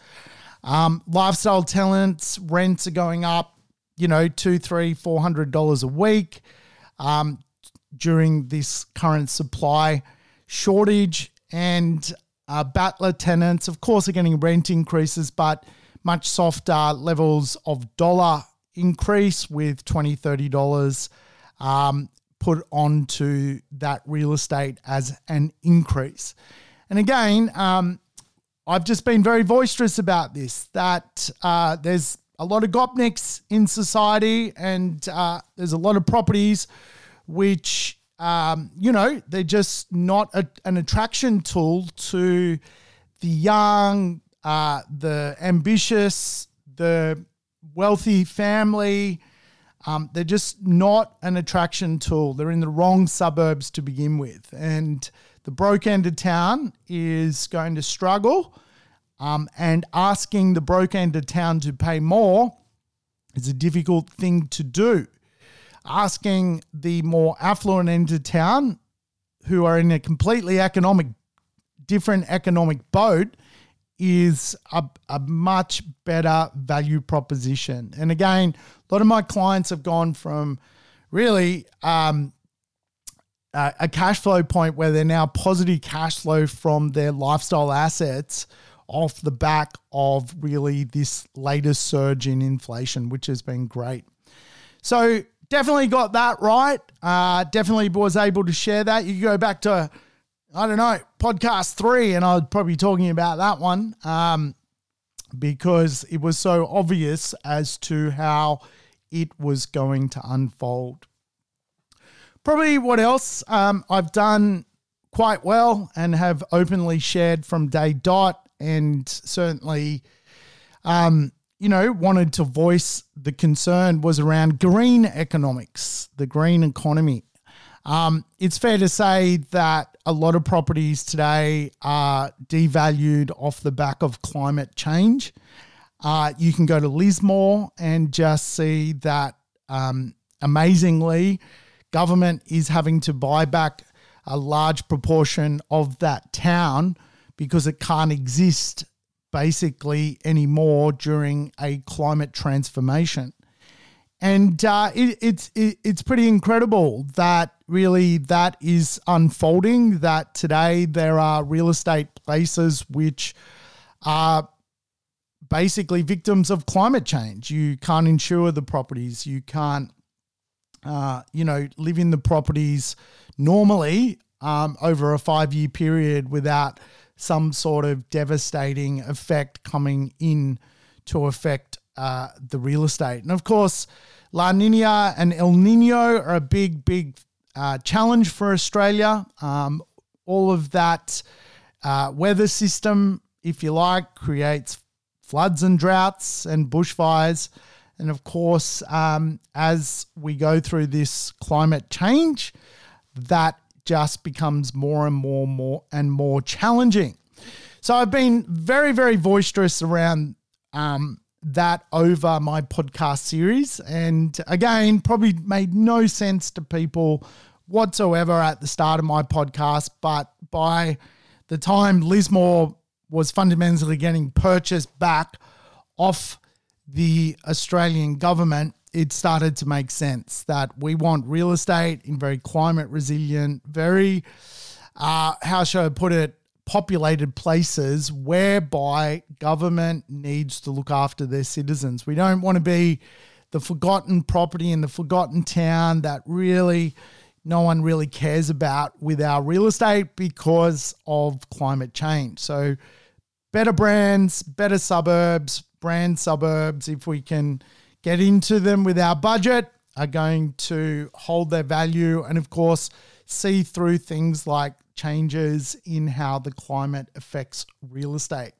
Um, 0.64 1.02
lifestyle 1.08 1.64
tenants 1.64 2.38
rents 2.40 2.88
are 2.88 2.92
going 2.92 3.26
up, 3.26 3.58
you 3.98 4.08
know, 4.08 4.28
two, 4.28 4.60
three, 4.60 4.94
four 4.94 5.22
hundred 5.22 5.52
dollars 5.52 5.84
a 5.84 5.88
week 5.88 6.42
um, 7.00 7.40
during 7.98 8.48
this 8.48 8.86
current 8.96 9.30
supply 9.30 10.04
shortage. 10.46 11.32
And 11.52 12.14
uh, 12.48 12.64
battler 12.64 13.12
tenants, 13.12 13.68
of 13.68 13.82
course, 13.82 14.08
are 14.08 14.12
getting 14.12 14.40
rent 14.40 14.70
increases, 14.70 15.32
but 15.32 15.66
much 16.04 16.28
softer 16.28 16.94
levels 16.94 17.58
of 17.66 17.96
dollar 17.98 18.44
increase 18.76 19.50
with 19.50 19.84
$20, 19.86 20.20
$30 20.20 21.10
um, 21.60 22.10
put 22.40 22.66
onto 22.72 23.60
that 23.72 24.02
real 24.06 24.34
estate 24.34 24.80
as 24.86 25.18
an 25.28 25.54
increase. 25.64 26.36
And 26.90 27.00
again, 27.00 27.52
um, 27.56 28.01
I've 28.72 28.86
just 28.86 29.04
been 29.04 29.22
very 29.22 29.44
boisterous 29.44 30.00
about 30.00 30.34
this 30.34 30.70
that 30.72 31.30
uh, 31.42 31.76
there's 31.76 32.18
a 32.40 32.46
lot 32.46 32.64
of 32.64 32.72
gopniks 32.72 33.42
in 33.50 33.68
society 33.68 34.54
and 34.56 35.06
uh, 35.10 35.42
there's 35.58 35.74
a 35.74 35.78
lot 35.78 35.98
of 35.98 36.06
properties 36.06 36.68
which, 37.28 38.00
um, 38.18 38.72
you 38.80 38.94
know, 38.94 39.22
they're 39.28 39.44
just 39.44 39.92
not 39.92 40.30
a, 40.34 40.48
an 40.64 40.78
attraction 40.78 41.42
tool 41.42 41.86
to 41.98 42.58
the 43.20 43.28
young, 43.28 44.22
uh, 44.46 44.84
the 45.00 45.36
ambitious, 45.42 46.48
the 46.74 47.26
wealthy 47.76 48.24
family. 48.24 49.20
Um, 49.86 50.10
they're 50.14 50.24
just 50.24 50.66
not 50.66 51.18
an 51.22 51.36
attraction 51.36 52.00
tool. 52.00 52.36
They're 52.36 52.52
in 52.52 52.62
the 52.62 52.70
wrong 52.70 53.06
suburbs 53.06 53.70
to 53.72 53.82
begin 53.82 54.18
with. 54.18 54.48
And 54.54 55.12
the 55.44 55.52
broke 55.52 55.88
end 55.88 56.06
of 56.06 56.16
town 56.16 56.74
is 56.88 57.48
going 57.48 57.76
to 57.76 57.82
struggle. 57.82 58.58
Um, 59.20 59.48
and 59.58 59.86
asking 59.94 60.54
the 60.54 60.62
broke 60.62 60.96
end 60.96 61.16
of 61.16 61.28
town 61.28 61.60
to 61.62 61.74
pay 61.74 62.00
more 62.00 62.52
is 63.36 63.48
a 63.48 63.54
difficult 63.54 64.10
thing 64.10 64.48
to 64.50 64.64
do. 64.64 65.08
Asking 65.86 66.64
the 66.74 67.02
more 67.04 67.36
affluent 67.40 67.90
end 67.90 68.12
of 68.12 68.24
town, 68.24 68.80
who 69.48 69.66
are 69.66 69.80
in 69.80 69.92
a 69.92 70.00
completely 70.00 70.60
economic, 70.60 71.08
different 71.86 72.26
economic 72.30 72.80
boat, 72.92 73.38
is 73.98 74.56
a, 74.72 74.84
a 75.10 75.20
much 75.20 75.84
better 76.06 76.50
value 76.56 77.02
proposition. 77.02 77.94
And 77.98 78.12
again, 78.12 78.56
a 78.90 78.94
lot 78.94 79.02
of 79.02 79.08
my 79.08 79.22
clients 79.22 79.70
have 79.70 79.84
gone 79.84 80.14
from 80.14 80.60
really 81.12 81.66
um, 81.84 82.34
a, 83.54 83.74
a 83.82 83.88
cash 83.88 84.20
flow 84.20 84.44
point 84.44 84.76
where 84.76 84.92
they're 84.92 85.06
now 85.06 85.26
positive 85.26 85.82
cash 85.82 86.20
flow 86.20 86.48
from 86.48 86.90
their 86.90 87.12
lifestyle 87.12 87.72
assets 87.72 88.48
off 88.88 89.22
the 89.22 89.32
back 89.32 89.74
of 89.92 90.34
really 90.40 90.84
this 90.84 91.28
latest 91.36 91.84
surge 91.84 92.28
in 92.28 92.42
inflation, 92.42 93.10
which 93.10 93.26
has 93.28 93.42
been 93.42 93.68
great. 93.68 94.06
So, 94.82 95.24
definitely 95.52 95.88
got 95.88 96.14
that 96.14 96.42
right. 96.42 96.80
Uh, 97.04 97.44
definitely 97.44 97.90
was 97.90 98.16
able 98.18 98.44
to 98.46 98.52
share 98.52 98.84
that. 98.84 99.06
You 99.06 99.22
go 99.22 99.38
back 99.38 99.62
to, 99.62 99.92
I 100.56 100.68
don't 100.68 100.78
know, 100.78 100.98
podcast 101.20 101.76
three, 101.76 102.14
and 102.16 102.26
I 102.26 102.36
was 102.36 102.46
probably 102.50 102.76
talking 102.76 103.10
about 103.10 103.38
that 103.38 103.60
one 103.60 103.96
um, 104.04 104.56
because 105.38 106.04
it 106.06 106.20
was 106.20 106.40
so 106.40 106.66
obvious 106.66 107.36
as 107.46 107.78
to 107.80 108.10
how 108.10 108.62
it 109.12 109.30
was 109.40 109.68
going 109.68 110.10
to 110.10 110.22
unfold. 110.24 111.06
Probably 112.44 112.78
what 112.78 113.00
else 113.00 113.44
um, 113.48 113.84
I've 113.90 114.12
done 114.12 114.66
quite 115.12 115.44
well 115.44 115.92
and 115.96 116.16
have 116.16 116.44
openly 116.52 117.00
shared 117.00 117.46
from 117.46 117.68
day 117.68 117.94
dot 117.94 118.50
and 118.60 119.08
certainly, 119.08 120.04
um, 120.84 121.32
you 121.60 121.70
know, 121.70 121.92
wanted 121.92 122.34
to 122.34 122.44
voice 122.44 123.04
the 123.16 123.32
concern 123.32 124.02
was 124.02 124.20
around 124.20 124.60
green 124.60 125.06
economics, 125.06 126.10
the 126.18 126.26
green 126.26 126.64
economy. 126.64 127.24
Um, 127.86 128.26
it's 128.40 128.58
fair 128.58 128.78
to 128.78 128.90
say 128.90 129.38
that 129.52 129.98
a 130.06 130.12
lot 130.14 130.36
of 130.36 130.44
properties 130.44 131.04
today 131.04 131.72
are 131.82 132.32
devalued 132.48 133.32
off 133.38 133.62
the 133.62 133.72
back 133.72 134.04
of 134.04 134.22
climate 134.22 134.76
change. 134.76 135.34
Uh, 136.04 136.34
you 136.38 136.54
can 136.54 136.66
go 136.66 136.80
to 136.80 136.88
Lismore 136.88 137.70
and 137.78 138.12
just 138.12 138.50
see 138.50 138.94
that 138.94 139.36
um, 139.70 140.16
amazingly, 140.42 141.40
government 141.92 142.44
is 142.48 142.68
having 142.68 143.00
to 143.02 143.14
buy 143.14 143.46
back 143.46 143.84
a 144.26 144.38
large 144.38 144.88
proportion 144.88 145.62
of 145.70 146.00
that 146.00 146.32
town 146.32 146.96
because 147.38 147.68
it 147.68 147.80
can't 147.80 148.12
exist 148.12 148.86
basically 149.32 150.20
anymore 150.26 150.92
during 150.92 151.52
a 151.60 151.78
climate 151.80 152.34
transformation. 152.34 153.34
And 154.20 154.64
uh, 154.64 154.92
it, 154.94 155.18
it's 155.22 155.50
it, 155.56 155.80
it's 155.84 156.04
pretty 156.04 156.28
incredible 156.28 157.08
that 157.16 157.56
really 157.68 158.20
that 158.20 158.56
is 158.62 159.02
unfolding. 159.08 160.00
That 160.00 160.36
today 160.36 160.86
there 160.86 161.18
are 161.18 161.44
real 161.44 161.70
estate 161.70 162.08
places 162.24 162.86
which 162.88 163.34
are 164.04 164.48
basically 165.50 166.04
victims 166.04 166.52
of 166.52 166.66
climate 166.66 167.06
change. 167.06 167.50
You 167.50 167.78
can't 167.78 168.08
insure 168.08 168.52
the 168.52 168.62
properties. 168.62 169.26
You 169.26 169.42
can't, 169.42 169.92
uh, 170.86 171.22
you 171.34 171.44
know, 171.44 171.68
live 171.78 172.00
in 172.00 172.12
the 172.12 172.18
properties 172.18 172.96
normally 173.38 174.20
um, 174.42 174.78
over 174.82 175.14
a 175.14 175.20
five 175.20 175.54
year 175.54 175.70
period 175.70 176.30
without 176.30 176.80
some 177.16 177.54
sort 177.54 177.86
of 177.86 178.10
devastating 178.10 179.02
effect 179.02 179.64
coming 179.64 180.14
in 180.20 180.58
to 181.06 181.26
affect 181.26 181.78
uh, 181.98 182.30
the 182.50 182.58
real 182.58 182.84
estate. 182.84 183.22
And 183.24 183.32
of 183.32 183.44
course, 183.44 183.88
La 184.32 184.52
Nina 184.52 185.14
and 185.18 185.34
El 185.34 185.54
Nino 185.54 185.96
are 185.96 186.36
a 186.36 186.42
big, 186.42 186.84
big 186.86 187.20
uh, 187.56 187.78
challenge 187.80 188.30
for 188.30 188.54
Australia. 188.54 189.26
Um, 189.42 189.84
all 190.26 190.52
of 190.52 190.72
that 190.72 191.22
uh, 191.84 192.12
weather 192.16 192.48
system 192.48 193.22
if 193.44 193.64
you 193.64 193.74
like, 193.74 194.16
creates 194.16 194.78
floods 195.22 195.64
and 195.64 195.80
droughts 195.80 196.46
and 196.46 196.70
bushfires. 196.70 197.50
And 198.02 198.10
of 198.10 198.24
course, 198.24 198.84
um, 198.90 199.40
as 199.56 200.08
we 200.20 200.36
go 200.36 200.60
through 200.60 200.88
this 200.88 201.32
climate 201.34 201.90
change, 201.90 202.52
that 203.16 203.60
just 203.86 204.24
becomes 204.24 204.74
more 204.74 205.08
and 205.08 205.16
more, 205.16 205.48
more 205.48 205.84
and 205.92 206.12
more 206.12 206.42
challenging. 206.42 207.18
So 207.80 207.96
I've 207.96 208.12
been 208.12 208.44
very, 208.48 208.92
very 208.92 209.18
boisterous 209.18 209.82
around 209.82 210.36
um, 210.74 211.20
that 211.44 211.86
over 211.92 212.40
my 212.40 212.62
podcast 212.62 213.20
series. 213.20 213.80
And 213.80 214.38
again, 214.48 215.00
probably 215.02 215.34
made 215.34 215.74
no 215.74 216.08
sense 216.08 216.52
to 216.52 216.62
people 216.62 217.26
whatsoever 217.68 218.34
at 218.34 218.62
the 218.62 218.68
start 218.68 219.00
of 219.00 219.06
my 219.06 219.24
podcast. 219.24 219.90
But 220.02 220.32
by 220.52 220.98
the 221.48 221.58
time 221.58 222.02
Lismore 222.02 222.76
was 223.10 223.32
fundamentally 223.32 223.98
getting 223.98 224.32
purchased 224.32 224.98
back 225.00 225.38
off 225.98 226.40
the 226.94 227.36
Australian 227.48 228.16
government, 228.16 228.76
it 228.94 229.14
started 229.14 229.56
to 229.58 229.68
make 229.68 229.90
sense 229.90 230.44
that 230.44 230.78
we 230.78 230.96
want 230.96 231.26
real 231.26 231.52
estate 231.52 232.02
in 232.06 232.20
very 232.20 232.38
climate 232.38 232.90
resilient, 232.90 233.62
very, 233.66 234.24
uh, 234.96 235.34
how 235.42 235.64
should 235.64 235.86
I 235.86 235.90
put 235.90 236.12
it, 236.12 236.36
populated 236.66 237.36
places 237.36 238.12
whereby 238.12 239.24
government 239.40 240.06
needs 240.08 240.62
to 240.62 240.72
look 240.72 240.92
after 240.92 241.26
their 241.26 241.44
citizens. 241.44 242.06
We 242.06 242.16
don't 242.16 242.42
want 242.42 242.56
to 242.56 242.62
be 242.62 243.00
the 243.52 243.60
forgotten 243.60 244.24
property 244.24 244.72
in 244.72 244.82
the 244.82 244.88
forgotten 244.88 245.44
town 245.44 246.02
that 246.02 246.22
really 246.26 246.96
no 247.44 247.62
one 247.62 247.82
really 247.82 248.08
cares 248.08 248.50
about 248.50 249.02
with 249.02 249.22
our 249.22 249.42
real 249.42 249.66
estate 249.66 250.16
because 250.16 250.94
of 251.08 251.50
climate 251.50 251.94
change. 251.94 252.40
So, 252.40 252.76
better 253.52 253.74
brands, 253.74 254.44
better 254.44 254.78
suburbs, 254.78 255.64
brand 255.82 256.18
suburbs, 256.18 256.88
if 256.88 257.06
we 257.06 257.22
can 257.22 257.62
get 258.02 258.22
into 258.22 258.60
them 258.60 258.86
with 258.86 258.98
our 258.98 259.16
budget, 259.16 259.70
are 259.98 260.08
going 260.08 260.54
to 260.54 261.10
hold 261.14 261.50
their 261.50 261.64
value 261.64 262.24
and, 262.24 262.38
of 262.38 262.50
course, 262.50 262.90
see 263.26 263.64
through 263.64 263.98
things 263.98 264.48
like 264.48 264.74
changes 264.96 265.76
in 265.86 266.08
how 266.08 266.40
the 266.40 266.52
climate 266.52 267.08
affects 267.16 267.66
real 267.82 268.16
estate. 268.16 268.54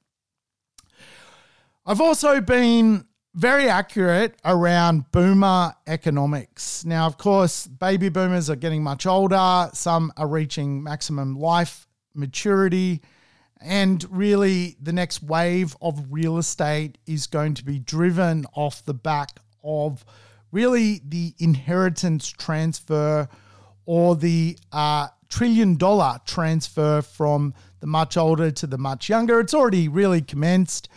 I've 1.86 2.02
also 2.02 2.42
been 2.42 3.06
very 3.34 3.70
accurate 3.70 4.36
around 4.44 5.10
boomer 5.12 5.74
economics. 5.88 6.84
Now, 6.84 7.08
of 7.08 7.18
course, 7.18 7.66
baby 7.66 8.10
boomers 8.10 8.50
are 8.50 8.58
getting 8.58 8.84
much 8.84 9.06
older, 9.06 9.70
some 9.74 10.12
are 10.18 10.28
reaching 10.28 10.84
maximum 10.84 11.40
life 11.40 11.88
maturity. 12.14 13.02
And 13.64 14.06
really, 14.10 14.76
the 14.82 14.94
next 14.94 15.22
wave 15.22 15.76
of 15.82 16.06
real 16.10 16.38
estate 16.38 16.98
is 17.06 17.28
going 17.28 17.54
to 17.56 17.64
be 17.64 17.78
driven 17.78 18.46
off 18.54 18.84
the 18.86 18.94
back 18.94 19.40
of 19.64 20.04
really 20.52 21.02
the 21.08 21.34
inheritance 21.40 22.28
transfer 22.28 23.28
or 23.86 24.16
the 24.16 24.58
uh, 24.72 25.08
trillion 25.30 25.76
dollar 25.76 26.20
transfer 26.26 27.02
from 27.02 27.54
the 27.80 27.88
much 27.88 28.18
older 28.18 28.52
to 28.52 28.68
the 28.68 28.78
much 28.78 29.10
younger. 29.10 29.40
It's 29.40 29.54
already 29.54 29.88
really 29.88 30.22
commenced. 30.22 30.90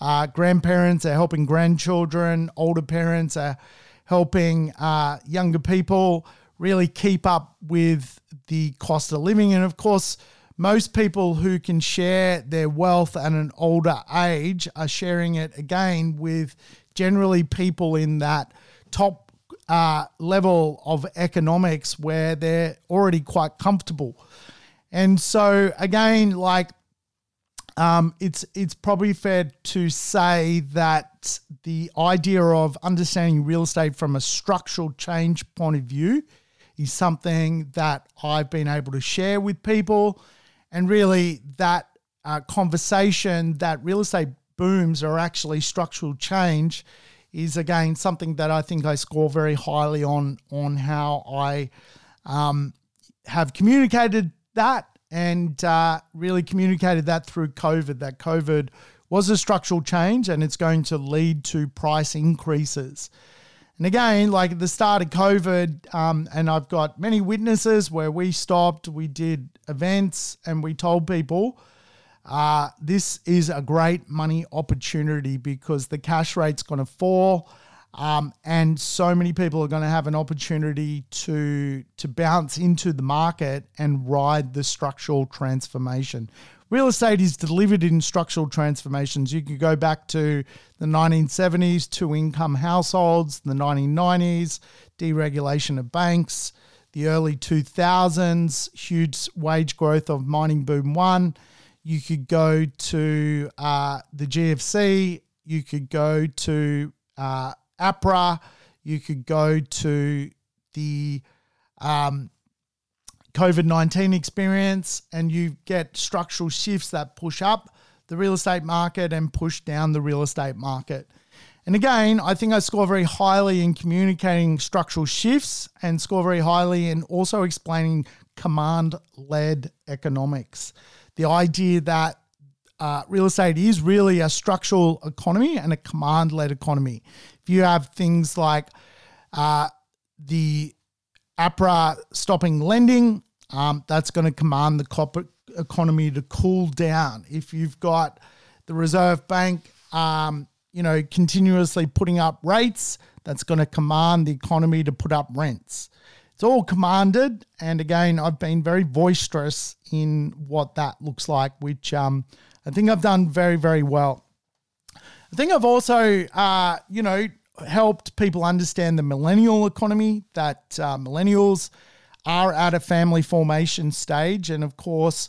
Uh, 0.00 0.26
grandparents 0.26 1.06
are 1.06 1.12
helping 1.12 1.46
grandchildren, 1.46 2.50
older 2.56 2.82
parents 2.82 3.36
are 3.36 3.56
helping 4.04 4.72
uh, 4.72 5.18
younger 5.26 5.58
people 5.58 6.26
really 6.58 6.88
keep 6.88 7.26
up 7.26 7.56
with 7.66 8.20
the 8.48 8.72
cost 8.78 9.12
of 9.12 9.20
living. 9.20 9.54
And 9.54 9.64
of 9.64 9.76
course, 9.76 10.16
most 10.56 10.92
people 10.94 11.34
who 11.34 11.58
can 11.58 11.80
share 11.80 12.42
their 12.42 12.68
wealth 12.68 13.16
at 13.16 13.32
an 13.32 13.50
older 13.56 13.96
age 14.14 14.68
are 14.76 14.88
sharing 14.88 15.36
it 15.36 15.56
again 15.56 16.16
with 16.16 16.54
generally 16.94 17.42
people 17.42 17.96
in 17.96 18.18
that 18.18 18.52
top 18.90 19.32
uh, 19.68 20.04
level 20.18 20.82
of 20.84 21.06
economics 21.16 21.98
where 21.98 22.34
they're 22.34 22.76
already 22.90 23.20
quite 23.20 23.58
comfortable. 23.58 24.16
And 24.90 25.18
so 25.18 25.72
again, 25.78 26.32
like 26.32 26.70
um, 27.76 28.14
it's 28.20 28.44
it's 28.54 28.74
probably 28.74 29.14
fair 29.14 29.50
to 29.62 29.88
say 29.88 30.60
that 30.72 31.38
the 31.62 31.90
idea 31.96 32.42
of 32.42 32.76
understanding 32.82 33.44
real 33.44 33.62
estate 33.62 33.96
from 33.96 34.16
a 34.16 34.20
structural 34.20 34.92
change 34.92 35.42
point 35.54 35.76
of 35.76 35.84
view 35.84 36.22
is 36.76 36.92
something 36.92 37.70
that 37.74 38.08
I've 38.22 38.50
been 38.50 38.68
able 38.68 38.92
to 38.92 39.00
share 39.00 39.40
with 39.40 39.62
people, 39.62 40.22
and 40.72 40.88
really 40.88 41.40
that 41.58 41.88
uh, 42.24 42.40
conversation 42.40 43.52
that 43.58 43.84
real 43.84 44.00
estate 44.00 44.28
booms 44.56 45.02
are 45.02 45.18
actually 45.18 45.60
structural 45.60 46.14
change 46.14 46.84
is 47.32 47.56
again 47.56 47.94
something 47.94 48.36
that 48.36 48.50
I 48.50 48.62
think 48.62 48.84
I 48.84 48.94
score 48.94 49.30
very 49.30 49.54
highly 49.54 50.04
on 50.04 50.38
on 50.50 50.76
how 50.76 51.24
I 51.28 51.70
um, 52.26 52.74
have 53.26 53.52
communicated 53.52 54.32
that 54.54 54.86
and 55.10 55.62
uh, 55.62 56.00
really 56.14 56.42
communicated 56.42 57.06
that 57.06 57.26
through 57.26 57.48
COVID. 57.48 57.98
That 58.00 58.18
COVID 58.18 58.70
was 59.10 59.28
a 59.28 59.36
structural 59.36 59.82
change 59.82 60.28
and 60.28 60.42
it's 60.42 60.56
going 60.56 60.82
to 60.84 60.96
lead 60.96 61.44
to 61.44 61.68
price 61.68 62.14
increases. 62.14 63.10
And 63.82 63.86
again, 63.88 64.30
like 64.30 64.52
at 64.52 64.60
the 64.60 64.68
start 64.68 65.02
of 65.02 65.10
COVID, 65.10 65.92
um, 65.92 66.28
and 66.32 66.48
I've 66.48 66.68
got 66.68 67.00
many 67.00 67.20
witnesses 67.20 67.90
where 67.90 68.12
we 68.12 68.30
stopped, 68.30 68.86
we 68.86 69.08
did 69.08 69.48
events, 69.68 70.38
and 70.46 70.62
we 70.62 70.72
told 70.72 71.04
people 71.04 71.58
uh, 72.24 72.68
this 72.80 73.18
is 73.26 73.50
a 73.50 73.60
great 73.60 74.08
money 74.08 74.46
opportunity 74.52 75.36
because 75.36 75.88
the 75.88 75.98
cash 75.98 76.36
rate's 76.36 76.62
going 76.62 76.78
to 76.78 76.86
fall. 76.86 77.50
Um, 77.94 78.32
and 78.44 78.78
so 78.78 79.16
many 79.16 79.32
people 79.32 79.60
are 79.64 79.68
going 79.68 79.82
to 79.82 79.88
have 79.88 80.06
an 80.06 80.14
opportunity 80.14 81.02
to 81.10 81.82
to 81.96 82.06
bounce 82.06 82.58
into 82.58 82.92
the 82.92 83.02
market 83.02 83.64
and 83.78 84.08
ride 84.08 84.54
the 84.54 84.62
structural 84.62 85.26
transformation. 85.26 86.30
Real 86.72 86.88
estate 86.88 87.20
is 87.20 87.36
delivered 87.36 87.84
in 87.84 88.00
structural 88.00 88.48
transformations. 88.48 89.30
You 89.30 89.42
can 89.42 89.58
go 89.58 89.76
back 89.76 90.08
to 90.08 90.42
the 90.78 90.86
1970s, 90.86 91.86
two 91.86 92.16
income 92.16 92.54
households, 92.54 93.40
the 93.40 93.52
1990s, 93.52 94.58
deregulation 94.98 95.78
of 95.78 95.92
banks, 95.92 96.54
the 96.94 97.08
early 97.08 97.36
2000s, 97.36 98.74
huge 98.74 99.28
wage 99.36 99.76
growth 99.76 100.08
of 100.08 100.26
mining 100.26 100.64
boom 100.64 100.94
one, 100.94 101.36
you 101.82 102.00
could 102.00 102.26
go 102.26 102.64
to 102.64 103.50
uh, 103.58 104.00
the 104.14 104.26
GFC. 104.26 105.20
You 105.44 105.62
could 105.62 105.90
go 105.90 106.26
to 106.26 106.90
uh, 107.18 107.52
APRA. 107.78 108.40
You 108.82 108.98
could 108.98 109.26
go 109.26 109.60
to 109.60 110.30
the 110.72 111.20
um, 111.82 112.30
COVID 113.34 113.64
19 113.64 114.12
experience, 114.12 115.02
and 115.12 115.32
you 115.32 115.56
get 115.64 115.96
structural 115.96 116.48
shifts 116.48 116.90
that 116.90 117.16
push 117.16 117.42
up 117.42 117.74
the 118.08 118.16
real 118.16 118.34
estate 118.34 118.62
market 118.62 119.12
and 119.12 119.32
push 119.32 119.60
down 119.60 119.92
the 119.92 120.00
real 120.00 120.22
estate 120.22 120.56
market. 120.56 121.08
And 121.64 121.76
again, 121.76 122.18
I 122.20 122.34
think 122.34 122.52
I 122.52 122.58
score 122.58 122.86
very 122.86 123.04
highly 123.04 123.62
in 123.62 123.72
communicating 123.74 124.58
structural 124.58 125.06
shifts 125.06 125.68
and 125.80 126.00
score 126.00 126.22
very 126.22 126.40
highly 126.40 126.88
in 126.90 127.04
also 127.04 127.44
explaining 127.44 128.04
command 128.36 128.96
led 129.16 129.70
economics 129.86 130.72
the 131.16 131.24
idea 131.26 131.80
that 131.82 132.16
uh, 132.80 133.02
real 133.08 133.26
estate 133.26 133.58
is 133.58 133.80
really 133.80 134.20
a 134.20 134.28
structural 134.28 135.00
economy 135.04 135.56
and 135.58 135.72
a 135.72 135.76
command 135.76 136.32
led 136.32 136.50
economy. 136.50 137.02
If 137.42 137.48
you 137.48 137.62
have 137.62 137.88
things 137.94 138.36
like 138.36 138.68
uh, 139.32 139.68
the 140.18 140.74
APRA 141.42 141.96
stopping 142.12 142.60
lending, 142.60 143.22
um, 143.50 143.84
that's 143.88 144.10
going 144.10 144.24
to 144.24 144.30
command 144.30 144.78
the 144.78 144.84
corporate 144.84 145.26
economy 145.58 146.10
to 146.10 146.22
cool 146.22 146.68
down. 146.68 147.24
If 147.28 147.52
you've 147.52 147.78
got 147.80 148.20
the 148.66 148.74
Reserve 148.74 149.26
Bank, 149.26 149.72
um, 149.92 150.46
you 150.72 150.82
know, 150.82 151.02
continuously 151.02 151.86
putting 151.86 152.18
up 152.20 152.38
rates, 152.44 152.98
that's 153.24 153.42
going 153.42 153.58
to 153.58 153.66
command 153.66 154.26
the 154.26 154.32
economy 154.32 154.84
to 154.84 154.92
put 154.92 155.12
up 155.12 155.28
rents. 155.34 155.90
It's 156.34 156.44
all 156.44 156.62
commanded. 156.62 157.44
And 157.60 157.80
again, 157.80 158.18
I've 158.18 158.38
been 158.38 158.62
very 158.62 158.84
boisterous 158.84 159.76
in 159.90 160.32
what 160.46 160.76
that 160.76 160.96
looks 161.00 161.28
like, 161.28 161.52
which 161.60 161.92
um, 161.92 162.24
I 162.64 162.70
think 162.70 162.88
I've 162.88 163.02
done 163.02 163.28
very, 163.28 163.56
very 163.56 163.82
well. 163.82 164.24
I 164.96 165.36
think 165.36 165.52
I've 165.52 165.64
also, 165.64 166.24
uh, 166.26 166.78
you 166.88 167.02
know, 167.02 167.26
helped 167.66 168.16
people 168.16 168.44
understand 168.44 168.98
the 168.98 169.02
millennial 169.02 169.66
economy, 169.66 170.24
that 170.34 170.78
uh, 170.78 170.96
millennials 170.96 171.70
are 172.24 172.52
at 172.52 172.74
a 172.74 172.80
family 172.80 173.22
formation 173.22 173.92
stage 173.92 174.50
and, 174.50 174.62
of 174.62 174.76
course, 174.76 175.28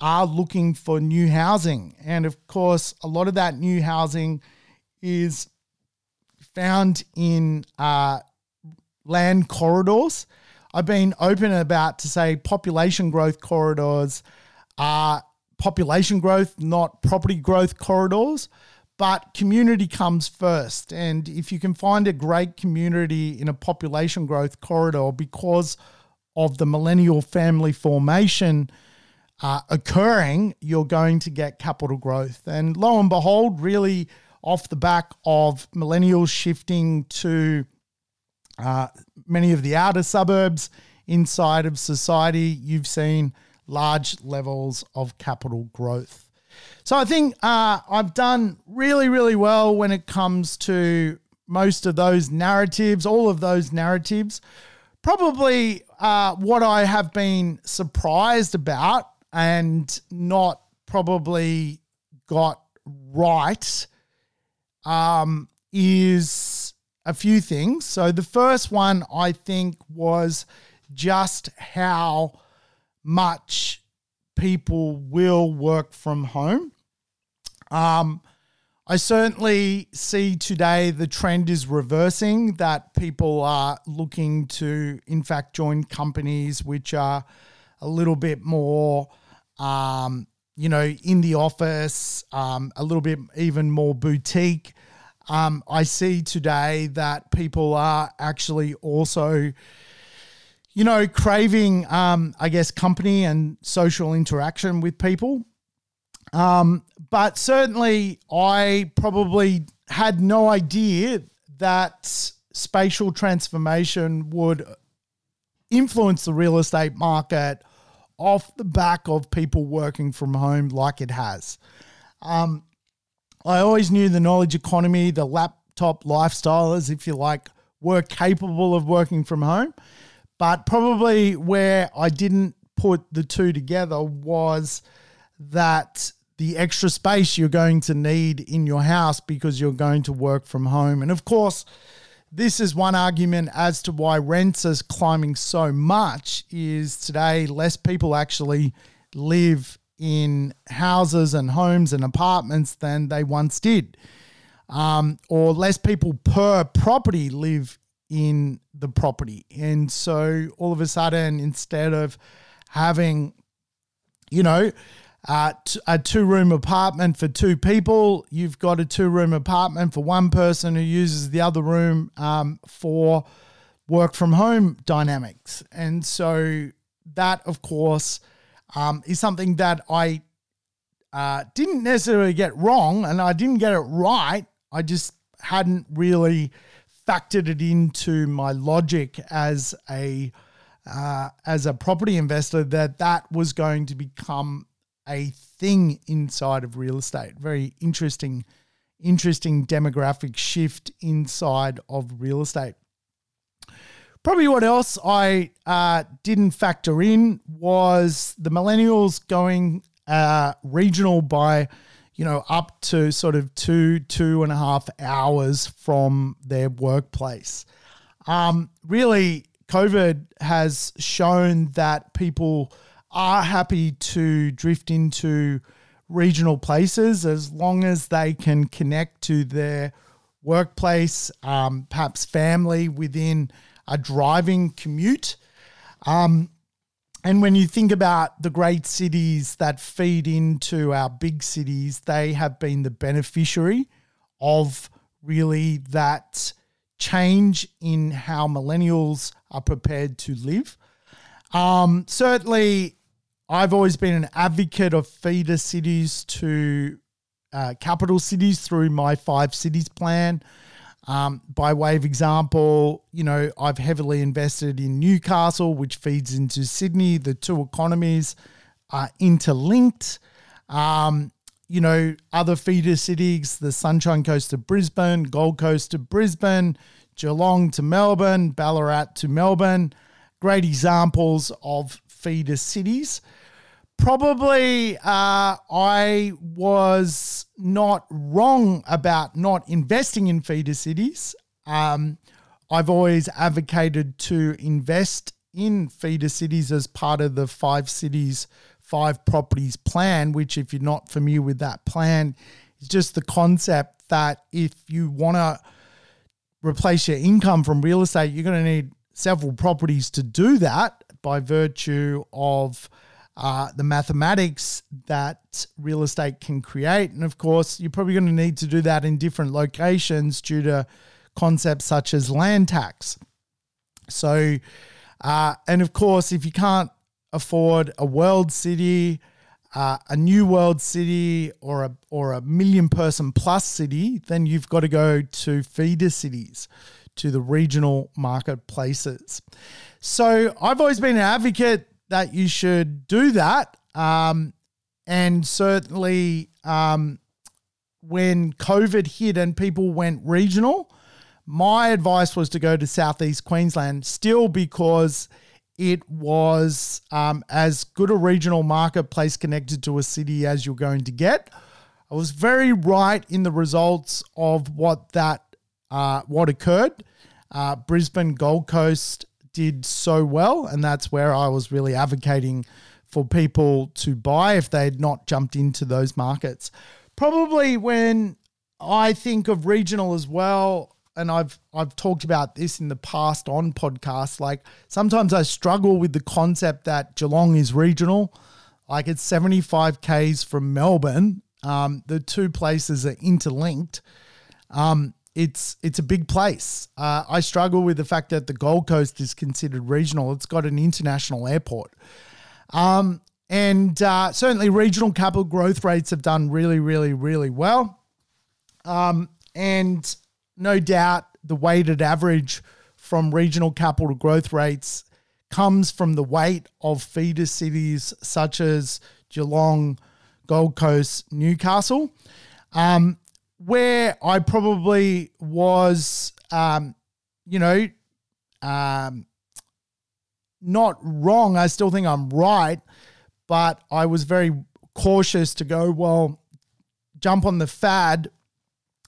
are 0.00 0.26
looking 0.26 0.74
for 0.74 1.00
new 1.00 1.28
housing. 1.28 1.96
And, 2.04 2.26
of 2.26 2.46
course, 2.46 2.94
a 3.02 3.08
lot 3.08 3.28
of 3.28 3.34
that 3.34 3.56
new 3.56 3.82
housing 3.82 4.42
is 5.02 5.48
found 6.54 7.04
in 7.16 7.64
uh, 7.78 8.20
land 9.04 9.48
corridors 9.48 10.26
I've 10.74 10.86
been 10.86 11.14
open 11.20 11.52
about 11.52 12.00
to 12.00 12.08
say 12.08 12.34
population 12.34 13.10
growth 13.10 13.40
corridors 13.40 14.24
are 14.76 15.22
population 15.56 16.18
growth, 16.18 16.58
not 16.58 17.00
property 17.00 17.36
growth 17.36 17.78
corridors. 17.78 18.48
But 18.96 19.34
community 19.34 19.88
comes 19.88 20.28
first. 20.28 20.92
And 20.92 21.28
if 21.28 21.50
you 21.50 21.58
can 21.58 21.74
find 21.74 22.06
a 22.06 22.12
great 22.12 22.56
community 22.56 23.40
in 23.40 23.48
a 23.48 23.54
population 23.54 24.26
growth 24.26 24.60
corridor 24.60 25.10
because 25.10 25.76
of 26.36 26.58
the 26.58 26.66
millennial 26.66 27.20
family 27.20 27.72
formation 27.72 28.70
uh, 29.42 29.60
occurring, 29.68 30.54
you're 30.60 30.84
going 30.84 31.18
to 31.20 31.30
get 31.30 31.58
capital 31.58 31.96
growth. 31.96 32.42
And 32.46 32.76
lo 32.76 33.00
and 33.00 33.08
behold, 33.08 33.60
really 33.60 34.08
off 34.42 34.68
the 34.68 34.76
back 34.76 35.10
of 35.24 35.70
millennials 35.72 36.28
shifting 36.28 37.04
to 37.04 37.64
uh, 38.58 38.88
many 39.26 39.52
of 39.52 39.62
the 39.62 39.74
outer 39.74 40.02
suburbs 40.02 40.70
inside 41.06 41.66
of 41.66 41.78
society, 41.78 42.56
you've 42.62 42.86
seen 42.86 43.32
large 43.66 44.22
levels 44.22 44.84
of 44.94 45.18
capital 45.18 45.64
growth. 45.72 46.23
So 46.84 46.98
I 46.98 47.06
think 47.06 47.34
uh, 47.42 47.80
I've 47.88 48.12
done 48.12 48.58
really, 48.66 49.08
really 49.08 49.36
well 49.36 49.74
when 49.74 49.90
it 49.90 50.06
comes 50.06 50.58
to 50.58 51.18
most 51.46 51.86
of 51.86 51.96
those 51.96 52.30
narratives, 52.30 53.06
all 53.06 53.30
of 53.30 53.40
those 53.40 53.72
narratives. 53.72 54.42
Probably 55.00 55.82
uh, 55.98 56.34
what 56.36 56.62
I 56.62 56.84
have 56.84 57.10
been 57.12 57.58
surprised 57.64 58.54
about 58.54 59.08
and 59.32 59.98
not 60.10 60.60
probably 60.84 61.80
got 62.26 62.60
right 62.84 63.86
um, 64.84 65.48
is 65.72 66.74
a 67.06 67.14
few 67.14 67.40
things. 67.40 67.86
So 67.86 68.12
the 68.12 68.22
first 68.22 68.70
one 68.70 69.04
I 69.12 69.32
think 69.32 69.76
was 69.88 70.44
just 70.92 71.48
how 71.58 72.40
much 73.02 73.82
people 74.36 74.96
will 74.96 75.52
work 75.52 75.92
from 75.92 76.24
home. 76.24 76.72
Um, 77.74 78.20
I 78.86 78.96
certainly 78.96 79.88
see 79.92 80.36
today 80.36 80.92
the 80.92 81.08
trend 81.08 81.50
is 81.50 81.66
reversing, 81.66 82.54
that 82.56 82.94
people 82.94 83.42
are 83.42 83.78
looking 83.88 84.46
to, 84.46 85.00
in 85.08 85.24
fact, 85.24 85.56
join 85.56 85.82
companies 85.82 86.64
which 86.64 86.94
are 86.94 87.24
a 87.80 87.88
little 87.88 88.14
bit 88.14 88.42
more, 88.42 89.08
um, 89.58 90.28
you 90.54 90.68
know, 90.68 90.84
in 90.84 91.20
the 91.20 91.34
office, 91.34 92.22
um, 92.30 92.70
a 92.76 92.84
little 92.84 93.00
bit 93.00 93.18
even 93.36 93.72
more 93.72 93.94
boutique. 93.94 94.74
Um, 95.28 95.64
I 95.68 95.82
see 95.82 96.22
today 96.22 96.86
that 96.92 97.32
people 97.32 97.74
are 97.74 98.12
actually 98.20 98.74
also, 98.74 99.52
you 100.74 100.84
know, 100.84 101.08
craving, 101.08 101.90
um, 101.90 102.34
I 102.38 102.50
guess, 102.50 102.70
company 102.70 103.24
and 103.24 103.56
social 103.62 104.14
interaction 104.14 104.80
with 104.80 104.96
people. 104.96 105.44
Um, 106.34 106.84
but 107.10 107.38
certainly, 107.38 108.18
I 108.30 108.90
probably 108.96 109.66
had 109.88 110.20
no 110.20 110.48
idea 110.48 111.22
that 111.58 112.32
spatial 112.52 113.12
transformation 113.12 114.30
would 114.30 114.66
influence 115.70 116.24
the 116.24 116.34
real 116.34 116.58
estate 116.58 116.94
market 116.96 117.60
off 118.18 118.56
the 118.56 118.64
back 118.64 119.08
of 119.08 119.30
people 119.30 119.64
working 119.64 120.10
from 120.10 120.34
home 120.34 120.68
like 120.68 121.00
it 121.00 121.10
has. 121.10 121.58
Um, 122.20 122.64
I 123.44 123.58
always 123.58 123.90
knew 123.90 124.08
the 124.08 124.20
knowledge 124.20 124.54
economy, 124.54 125.10
the 125.12 125.26
laptop 125.26 126.04
lifestylers, 126.04 126.90
if 126.90 127.06
you 127.06 127.14
like, 127.14 127.48
were 127.80 128.02
capable 128.02 128.74
of 128.74 128.88
working 128.88 129.22
from 129.22 129.42
home. 129.42 129.74
But 130.38 130.66
probably 130.66 131.36
where 131.36 131.90
I 131.96 132.08
didn't 132.08 132.56
put 132.76 133.04
the 133.12 133.22
two 133.22 133.52
together 133.52 134.02
was 134.02 134.82
that 135.38 136.12
the 136.36 136.56
extra 136.56 136.90
space 136.90 137.38
you're 137.38 137.48
going 137.48 137.80
to 137.80 137.94
need 137.94 138.40
in 138.40 138.66
your 138.66 138.82
house 138.82 139.20
because 139.20 139.60
you're 139.60 139.72
going 139.72 140.02
to 140.02 140.12
work 140.12 140.46
from 140.46 140.66
home. 140.66 141.02
And 141.02 141.10
of 141.10 141.24
course, 141.24 141.64
this 142.32 142.58
is 142.58 142.74
one 142.74 142.96
argument 142.96 143.50
as 143.54 143.82
to 143.82 143.92
why 143.92 144.18
rents 144.18 144.66
are 144.66 144.74
climbing 144.88 145.36
so 145.36 145.72
much 145.72 146.44
is 146.50 146.98
today 146.98 147.46
less 147.46 147.76
people 147.76 148.16
actually 148.16 148.74
live 149.14 149.78
in 149.98 150.52
houses 150.68 151.34
and 151.34 151.52
homes 151.52 151.92
and 151.92 152.02
apartments 152.02 152.74
than 152.74 153.08
they 153.08 153.22
once 153.22 153.60
did. 153.60 153.96
Um, 154.68 155.18
or 155.28 155.52
less 155.52 155.78
people 155.78 156.14
per 156.24 156.64
property 156.64 157.30
live 157.30 157.78
in 158.10 158.58
the 158.72 158.88
property. 158.88 159.46
And 159.56 159.90
so 159.90 160.48
all 160.58 160.72
of 160.72 160.80
a 160.80 160.86
sudden, 160.86 161.38
instead 161.38 161.92
of 161.92 162.18
having, 162.68 163.34
you 164.30 164.42
know, 164.42 164.72
uh, 165.26 165.52
a 165.86 165.98
two 165.98 166.24
room 166.24 166.52
apartment 166.52 167.16
for 167.16 167.28
two 167.28 167.56
people. 167.56 168.26
You've 168.30 168.58
got 168.58 168.80
a 168.80 168.84
two 168.84 169.08
room 169.08 169.32
apartment 169.32 169.94
for 169.94 170.04
one 170.04 170.30
person 170.30 170.74
who 170.74 170.82
uses 170.82 171.30
the 171.30 171.40
other 171.40 171.62
room 171.62 172.10
um, 172.16 172.60
for 172.66 173.24
work 173.88 174.14
from 174.14 174.32
home 174.32 174.76
dynamics. 174.84 175.62
And 175.72 176.04
so 176.04 176.68
that, 177.14 177.46
of 177.46 177.62
course, 177.62 178.20
um, 178.74 179.02
is 179.06 179.18
something 179.18 179.56
that 179.56 179.82
I 179.88 180.22
uh, 181.12 181.44
didn't 181.54 181.82
necessarily 181.82 182.34
get 182.34 182.56
wrong 182.56 183.04
and 183.04 183.20
I 183.20 183.32
didn't 183.32 183.58
get 183.58 183.72
it 183.72 183.78
right. 183.78 184.44
I 184.72 184.82
just 184.82 185.14
hadn't 185.40 185.86
really 185.90 186.50
factored 187.06 187.48
it 187.48 187.62
into 187.62 188.26
my 188.26 188.52
logic 188.52 189.20
as 189.30 189.74
a 189.90 190.32
uh, 190.86 191.30
as 191.46 191.64
a 191.64 191.72
property 191.72 192.16
investor 192.18 192.62
that 192.62 192.98
that 192.98 193.30
was 193.32 193.54
going 193.54 193.86
to 193.86 193.94
become 193.94 194.66
a 195.08 195.30
thing 195.58 196.00
inside 196.06 196.64
of 196.64 196.76
real 196.76 196.98
estate. 196.98 197.38
Very 197.38 197.74
interesting, 197.80 198.44
interesting 199.00 199.66
demographic 199.66 200.36
shift 200.36 200.90
inside 201.00 201.80
of 201.88 202.20
real 202.20 202.40
estate. 202.40 202.74
Probably 204.22 204.48
what 204.48 204.64
else 204.64 204.98
I 205.04 205.50
uh, 205.66 206.04
didn't 206.22 206.52
factor 206.52 207.02
in 207.02 207.40
was 207.46 208.34
the 208.38 208.50
millennials 208.50 209.26
going 209.28 209.82
uh, 210.06 210.54
regional 210.62 211.20
by, 211.20 211.68
you 212.14 212.24
know, 212.24 212.42
up 212.48 212.80
to 212.82 213.12
sort 213.12 213.34
of 213.34 213.54
two, 213.54 214.00
two 214.00 214.42
and 214.42 214.50
a 214.50 214.56
half 214.56 214.88
hours 214.98 215.66
from 215.66 216.36
their 216.42 216.70
workplace. 216.70 217.66
Um, 218.26 218.70
really, 218.86 219.44
COVID 219.68 220.26
has 220.40 220.94
shown 220.96 221.70
that 221.72 222.14
people 222.14 222.72
are 223.14 223.42
happy 223.42 223.92
to 223.92 224.50
drift 224.50 224.90
into 224.90 225.60
regional 226.08 226.58
places 226.58 227.24
as 227.24 227.50
long 227.52 227.84
as 227.84 228.08
they 228.08 228.34
can 228.34 228.66
connect 228.66 229.22
to 229.22 229.44
their 229.44 229.92
workplace, 230.42 231.30
um, 231.42 231.86
perhaps 231.88 232.24
family 232.24 232.88
within 232.88 233.50
a 233.88 233.96
driving 233.96 234.70
commute. 234.70 235.36
Um, 236.04 236.50
and 237.22 237.40
when 237.40 237.54
you 237.54 237.66
think 237.66 237.90
about 237.90 238.42
the 238.42 238.50
great 238.50 238.84
cities 238.84 239.56
that 239.56 239.80
feed 239.80 240.28
into 240.28 240.92
our 240.92 241.08
big 241.08 241.42
cities, 241.42 242.00
they 242.00 242.34
have 242.34 242.58
been 242.58 242.82
the 242.82 242.90
beneficiary 242.90 243.88
of 244.40 244.90
really 245.22 245.78
that 245.90 246.52
change 246.98 247.66
in 247.80 248.10
how 248.10 248.46
millennials 248.46 249.32
are 249.50 249.62
prepared 249.62 250.18
to 250.18 250.34
live. 250.34 250.76
Um, 251.54 252.04
certainly, 252.08 252.96
I've 253.48 253.74
always 253.74 253.96
been 253.96 254.14
an 254.14 254.28
advocate 254.34 254.94
of 254.94 255.06
feeder 255.06 255.58
cities 255.58 256.24
to 256.24 256.98
uh, 257.52 257.74
capital 257.78 258.18
cities 258.18 258.60
through 258.60 258.90
my 258.90 259.16
five 259.16 259.54
cities 259.54 259.88
plan. 259.88 260.42
Um, 261.06 261.42
by 261.54 261.74
way 261.74 261.96
of 261.96 262.06
example, 262.06 263.04
you 263.12 263.22
know, 263.22 263.50
I've 263.58 263.76
heavily 263.76 264.22
invested 264.22 264.80
in 264.80 264.98
Newcastle, 264.98 265.74
which 265.74 265.96
feeds 265.96 266.34
into 266.34 266.64
Sydney. 266.64 267.18
The 267.18 267.34
two 267.34 267.60
economies 267.60 268.34
are 268.88 269.10
interlinked. 269.20 270.18
Um, 270.70 271.30
you 271.68 271.82
know, 271.82 272.16
other 272.32 272.56
feeder 272.56 272.96
cities, 272.96 273.58
the 273.58 273.72
Sunshine 273.72 274.22
Coast 274.22 274.50
to 274.50 274.56
Brisbane, 274.56 275.24
Gold 275.24 275.58
Coast 275.58 275.90
to 275.90 275.98
Brisbane, 275.98 276.78
Geelong 277.16 277.70
to 277.72 277.82
Melbourne, 277.82 278.50
Ballarat 278.50 279.16
to 279.16 279.28
Melbourne. 279.28 279.92
Great 280.40 280.64
examples 280.64 281.52
of 281.62 282.00
feeder 282.08 282.56
cities. 282.56 283.20
Probably 283.98 284.96
uh, 284.98 285.56
I 285.70 286.32
was 286.40 287.46
not 287.56 288.06
wrong 288.10 288.82
about 288.86 289.36
not 289.36 289.68
investing 289.68 290.26
in 290.26 290.40
feeder 290.40 290.74
cities. 290.74 291.34
Um, 291.66 292.18
I've 292.70 292.90
always 292.90 293.28
advocated 293.36 294.18
to 294.18 294.56
invest 294.58 295.32
in 295.54 295.88
feeder 295.88 296.28
cities 296.28 296.72
as 296.72 296.86
part 296.86 297.20
of 297.20 297.34
the 297.34 297.46
five 297.46 297.88
cities, 297.88 298.46
five 298.80 299.24
properties 299.24 299.76
plan, 299.76 300.32
which, 300.32 300.58
if 300.58 300.72
you're 300.72 300.82
not 300.82 301.08
familiar 301.08 301.42
with 301.42 301.60
that 301.60 301.84
plan, 301.84 302.34
is 302.80 302.88
just 302.88 303.14
the 303.14 303.22
concept 303.22 304.08
that 304.08 304.42
if 304.52 304.72
you 304.88 305.08
want 305.10 305.36
to 305.36 305.58
replace 306.62 307.08
your 307.08 307.18
income 307.18 307.62
from 307.62 307.80
real 307.80 308.02
estate, 308.02 308.32
you're 308.32 308.44
going 308.44 308.62
to 308.62 308.70
need 308.70 308.90
several 309.12 309.52
properties 309.52 310.10
to 310.10 310.22
do 310.22 310.58
that 310.58 311.04
by 311.22 311.40
virtue 311.40 312.24
of 312.32 312.90
uh, 313.36 313.68
the 313.76 313.82
mathematics 313.82 314.82
that 315.06 315.66
real 315.78 316.02
estate 316.02 316.40
can 316.40 316.62
create. 316.62 317.10
And 317.10 317.24
of 317.24 317.36
course, 317.36 317.80
you're 317.80 317.90
probably 317.90 318.14
going 318.14 318.26
to 318.26 318.32
need 318.32 318.56
to 318.58 318.66
do 318.66 318.80
that 318.82 319.04
in 319.04 319.18
different 319.18 319.52
locations 319.52 320.40
due 320.40 320.62
to 320.62 320.86
concepts 321.34 321.84
such 321.84 322.14
as 322.14 322.30
land 322.30 322.68
tax. 322.68 323.18
So, 324.08 324.56
uh, 325.20 325.54
and 325.66 325.82
of 325.82 325.92
course, 325.92 326.30
if 326.30 326.44
you 326.44 326.52
can't 326.52 326.90
afford 327.32 327.90
a 327.98 328.04
world 328.04 328.52
city, 328.52 329.20
uh, 329.74 329.98
a 330.08 330.16
new 330.16 330.46
world 330.46 330.80
city, 330.80 331.50
or 331.60 331.84
a 331.84 331.96
or 332.10 332.34
a 332.34 332.40
million 332.40 332.88
person 332.88 333.32
plus 333.32 333.64
city, 333.64 334.20
then 334.28 334.46
you've 334.46 334.68
got 334.68 334.80
to 334.80 334.88
go 334.88 335.22
to 335.22 335.62
feeder 335.64 336.10
cities, 336.10 336.68
to 337.16 337.32
the 337.32 337.40
regional 337.40 338.10
marketplaces. 338.16 339.42
So 339.98 340.54
I've 340.60 340.80
always 340.80 341.00
been 341.00 341.16
an 341.16 341.22
advocate 341.22 341.88
that 342.08 342.34
you 342.34 342.48
should 342.48 343.06
do 343.06 343.32
that, 343.32 343.76
um, 343.94 344.52
and 345.06 345.46
certainly 345.46 346.50
um, 346.64 347.18
when 348.00 348.52
COVID 348.54 349.06
hit 349.06 349.36
and 349.36 349.56
people 349.56 349.90
went 349.90 350.22
regional, 350.24 350.94
my 351.46 351.88
advice 351.88 352.36
was 352.36 352.48
to 352.50 352.58
go 352.58 352.76
to 352.76 352.86
southeast 352.86 353.44
Queensland, 353.44 354.04
still 354.06 354.48
because 354.48 355.28
it 355.76 356.08
was 356.08 357.02
um, 357.10 357.42
as 357.50 357.84
good 357.84 358.10
a 358.10 358.16
regional 358.16 358.62
marketplace 358.62 359.36
connected 359.36 359.82
to 359.82 359.98
a 359.98 360.02
city 360.02 360.46
as 360.46 360.64
you're 360.64 360.74
going 360.74 361.02
to 361.02 361.10
get. 361.10 361.50
I 362.10 362.14
was 362.14 362.30
very 362.30 362.72
right 362.72 363.24
in 363.28 363.42
the 363.42 363.50
results 363.50 364.22
of 364.36 364.76
what 364.76 365.12
that 365.12 365.42
uh, 365.90 366.22
what 366.26 366.48
occurred. 366.48 367.04
Uh, 367.50 367.76
Brisbane 367.76 368.34
Gold 368.34 368.66
Coast 368.66 369.26
did 369.54 369.86
so 369.86 370.24
well, 370.24 370.66
and 370.66 370.84
that's 370.84 371.10
where 371.10 371.34
I 371.34 371.48
was 371.48 371.72
really 371.72 371.94
advocating 371.94 372.66
for 373.06 373.24
people 373.24 373.92
to 373.94 374.14
buy 374.14 374.54
if 374.54 374.68
they 374.68 374.84
had 374.84 375.00
not 375.00 375.26
jumped 375.26 375.56
into 375.56 375.84
those 375.84 376.16
markets. 376.16 376.70
Probably 377.16 377.76
when 377.76 378.36
I 378.80 379.12
think 379.14 379.48
of 379.48 379.66
regional 379.66 380.14
as 380.14 380.28
well, 380.28 380.96
and 381.16 381.30
I've 381.30 381.58
I've 381.72 381.94
talked 381.96 382.24
about 382.24 382.56
this 382.56 382.80
in 382.80 382.88
the 382.88 382.96
past 382.96 383.48
on 383.48 383.72
podcasts. 383.72 384.40
Like 384.40 384.62
sometimes 384.88 385.32
I 385.32 385.42
struggle 385.42 385.98
with 385.98 386.12
the 386.12 386.20
concept 386.20 386.84
that 386.84 387.14
Geelong 387.14 387.56
is 387.56 387.72
regional. 387.72 388.34
Like 388.88 389.08
it's 389.08 389.22
75 389.22 390.00
k's 390.00 390.42
from 390.42 390.74
Melbourne. 390.74 391.42
Um, 391.62 392.02
the 392.06 392.20
two 392.20 392.50
places 392.50 393.06
are 393.06 393.16
interlinked. 393.22 394.02
Um, 394.70 395.14
it's 395.34 395.76
it's 395.82 395.98
a 395.98 396.02
big 396.02 396.28
place. 396.28 396.88
Uh, 396.96 397.24
I 397.28 397.40
struggle 397.40 397.82
with 397.82 397.96
the 397.96 398.04
fact 398.04 398.30
that 398.30 398.46
the 398.46 398.52
Gold 398.52 398.86
Coast 398.86 399.20
is 399.20 399.34
considered 399.34 399.88
regional. 399.88 400.32
It's 400.32 400.46
got 400.46 400.64
an 400.64 400.78
international 400.78 401.48
airport. 401.48 401.92
Um, 402.70 403.20
and 403.50 404.00
uh, 404.02 404.32
certainly 404.32 404.68
regional 404.70 405.12
capital 405.12 405.44
growth 405.44 405.84
rates 405.84 406.10
have 406.10 406.22
done 406.22 406.50
really, 406.50 406.80
really, 406.80 407.12
really 407.12 407.50
well. 407.50 408.00
Um, 408.84 409.28
and 409.54 410.14
no 410.56 410.78
doubt 410.80 411.26
the 411.42 411.56
weighted 411.56 412.00
average 412.00 412.62
from 412.96 413.34
regional 413.34 413.70
capital 413.70 414.14
growth 414.14 414.52
rates 414.52 415.04
comes 415.50 415.90
from 415.90 416.14
the 416.14 416.22
weight 416.22 416.68
of 416.80 417.02
feeder 417.02 417.46
cities 417.46 418.14
such 418.22 418.60
as 418.60 419.00
Geelong, 419.28 419.98
Gold 420.46 420.74
Coast, 420.74 421.30
Newcastle, 421.32 422.12
um, 422.72 423.18
where 423.58 424.16
I 424.22 424.38
probably 424.40 425.30
was, 425.40 426.32
um, 426.50 426.94
you 427.46 427.58
know, 427.58 427.88
um, 428.62 429.26
not 430.60 430.98
wrong. 431.02 431.56
I 431.56 431.66
still 431.66 431.90
think 431.90 432.06
I'm 432.06 432.30
right, 432.30 432.80
but 433.46 433.82
I 433.90 434.06
was 434.06 434.24
very 434.24 434.52
cautious 434.94 435.54
to 435.54 435.64
go, 435.64 435.90
well, 435.90 436.40
jump 437.18 437.44
on 437.44 437.58
the 437.58 437.66
fad 437.66 438.30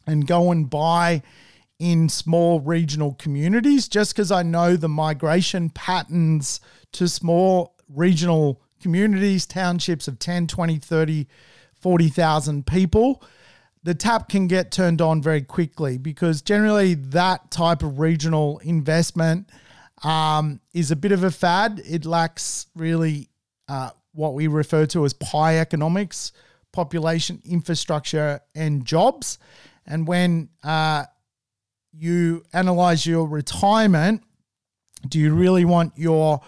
and 0.06 0.26
go 0.26 0.52
and 0.52 0.68
buy 0.68 1.22
in 1.78 2.08
small 2.08 2.60
regional 2.60 3.14
communities 3.14 3.88
just 3.88 4.14
because 4.14 4.30
I 4.30 4.42
know 4.42 4.76
the 4.76 4.88
migration 4.88 5.70
patterns 5.70 6.60
to 6.92 7.08
small 7.08 7.74
regional 7.88 8.62
communities, 8.80 9.46
townships 9.46 10.08
of 10.08 10.18
10, 10.18 10.46
20, 10.46 10.78
30, 10.78 11.26
40,000 11.80 12.66
people. 12.66 13.22
The 13.86 13.94
tap 13.94 14.28
can 14.28 14.48
get 14.48 14.72
turned 14.72 15.00
on 15.00 15.22
very 15.22 15.42
quickly 15.42 15.96
because 15.96 16.42
generally 16.42 16.94
that 16.94 17.52
type 17.52 17.84
of 17.84 18.00
regional 18.00 18.58
investment 18.64 19.48
um, 20.02 20.58
is 20.74 20.90
a 20.90 20.96
bit 20.96 21.12
of 21.12 21.22
a 21.22 21.30
fad. 21.30 21.80
It 21.88 22.04
lacks 22.04 22.66
really 22.74 23.28
uh, 23.68 23.90
what 24.10 24.34
we 24.34 24.48
refer 24.48 24.86
to 24.86 25.04
as 25.04 25.12
pie 25.12 25.60
economics, 25.60 26.32
population, 26.72 27.40
infrastructure, 27.44 28.40
and 28.56 28.84
jobs. 28.84 29.38
And 29.86 30.04
when 30.04 30.48
uh, 30.64 31.04
you 31.92 32.42
analyze 32.52 33.06
your 33.06 33.28
retirement, 33.28 34.24
do 35.08 35.20
you 35.20 35.32
really 35.32 35.64
want 35.64 35.92
your 35.94 36.40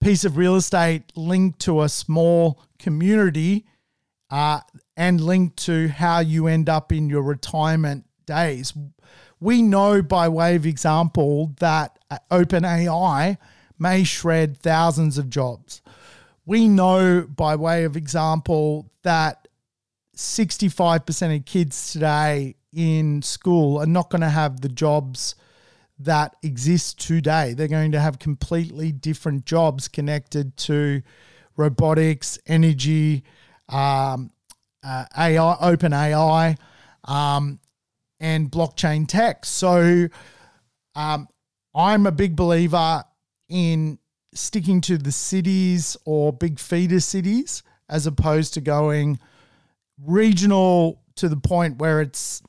piece 0.00 0.24
of 0.24 0.36
real 0.36 0.56
estate 0.56 1.04
linked 1.14 1.60
to 1.60 1.82
a 1.82 1.88
small 1.88 2.60
community 2.80 3.64
uh, 4.28 4.58
and 4.96 5.20
linked 5.20 5.56
to 5.64 5.88
how 5.88 6.20
you 6.20 6.46
end 6.46 6.68
up 6.68 6.92
in 6.92 7.08
your 7.08 7.22
retirement 7.22 8.04
days? 8.26 8.72
We 9.40 9.62
know 9.62 10.02
by 10.02 10.28
way 10.28 10.54
of 10.54 10.66
example 10.66 11.54
that 11.60 11.98
OpenAI 12.30 13.36
may 13.78 14.04
shred 14.04 14.58
thousands 14.58 15.18
of 15.18 15.28
jobs. 15.28 15.82
We 16.46 16.68
know 16.68 17.26
by 17.28 17.56
way 17.56 17.84
of 17.84 17.96
example 17.96 18.90
that 19.02 19.48
65% 20.16 21.36
of 21.36 21.44
kids 21.44 21.92
today 21.92 22.56
in 22.72 23.22
school 23.22 23.78
are 23.78 23.86
not 23.86 24.10
going 24.10 24.20
to 24.20 24.28
have 24.28 24.60
the 24.60 24.68
jobs 24.68 25.34
that 25.98 26.36
exist 26.42 27.00
today. 27.00 27.54
They're 27.54 27.68
going 27.68 27.92
to 27.92 28.00
have 28.00 28.18
completely 28.18 28.92
different 28.92 29.46
jobs 29.46 29.88
connected 29.88 30.56
to 30.58 31.02
robotics, 31.56 32.38
energy, 32.46 33.24
um, 33.68 34.30
uh, 34.84 35.04
AI, 35.16 35.56
open 35.60 35.92
AI, 35.92 36.56
um, 37.04 37.58
and 38.20 38.50
blockchain 38.50 39.06
tech. 39.06 39.44
So 39.44 40.08
um, 40.94 41.28
I'm 41.74 42.06
a 42.06 42.12
big 42.12 42.36
believer 42.36 43.04
in 43.48 43.98
sticking 44.34 44.80
to 44.82 44.98
the 44.98 45.12
cities 45.12 45.96
or 46.04 46.32
big 46.32 46.58
feeder 46.58 47.00
cities 47.00 47.62
as 47.88 48.06
opposed 48.06 48.54
to 48.54 48.60
going 48.60 49.18
regional 50.02 51.00
to 51.16 51.28
the 51.28 51.36
point 51.36 51.78
where 51.78 52.00
it's 52.00 52.42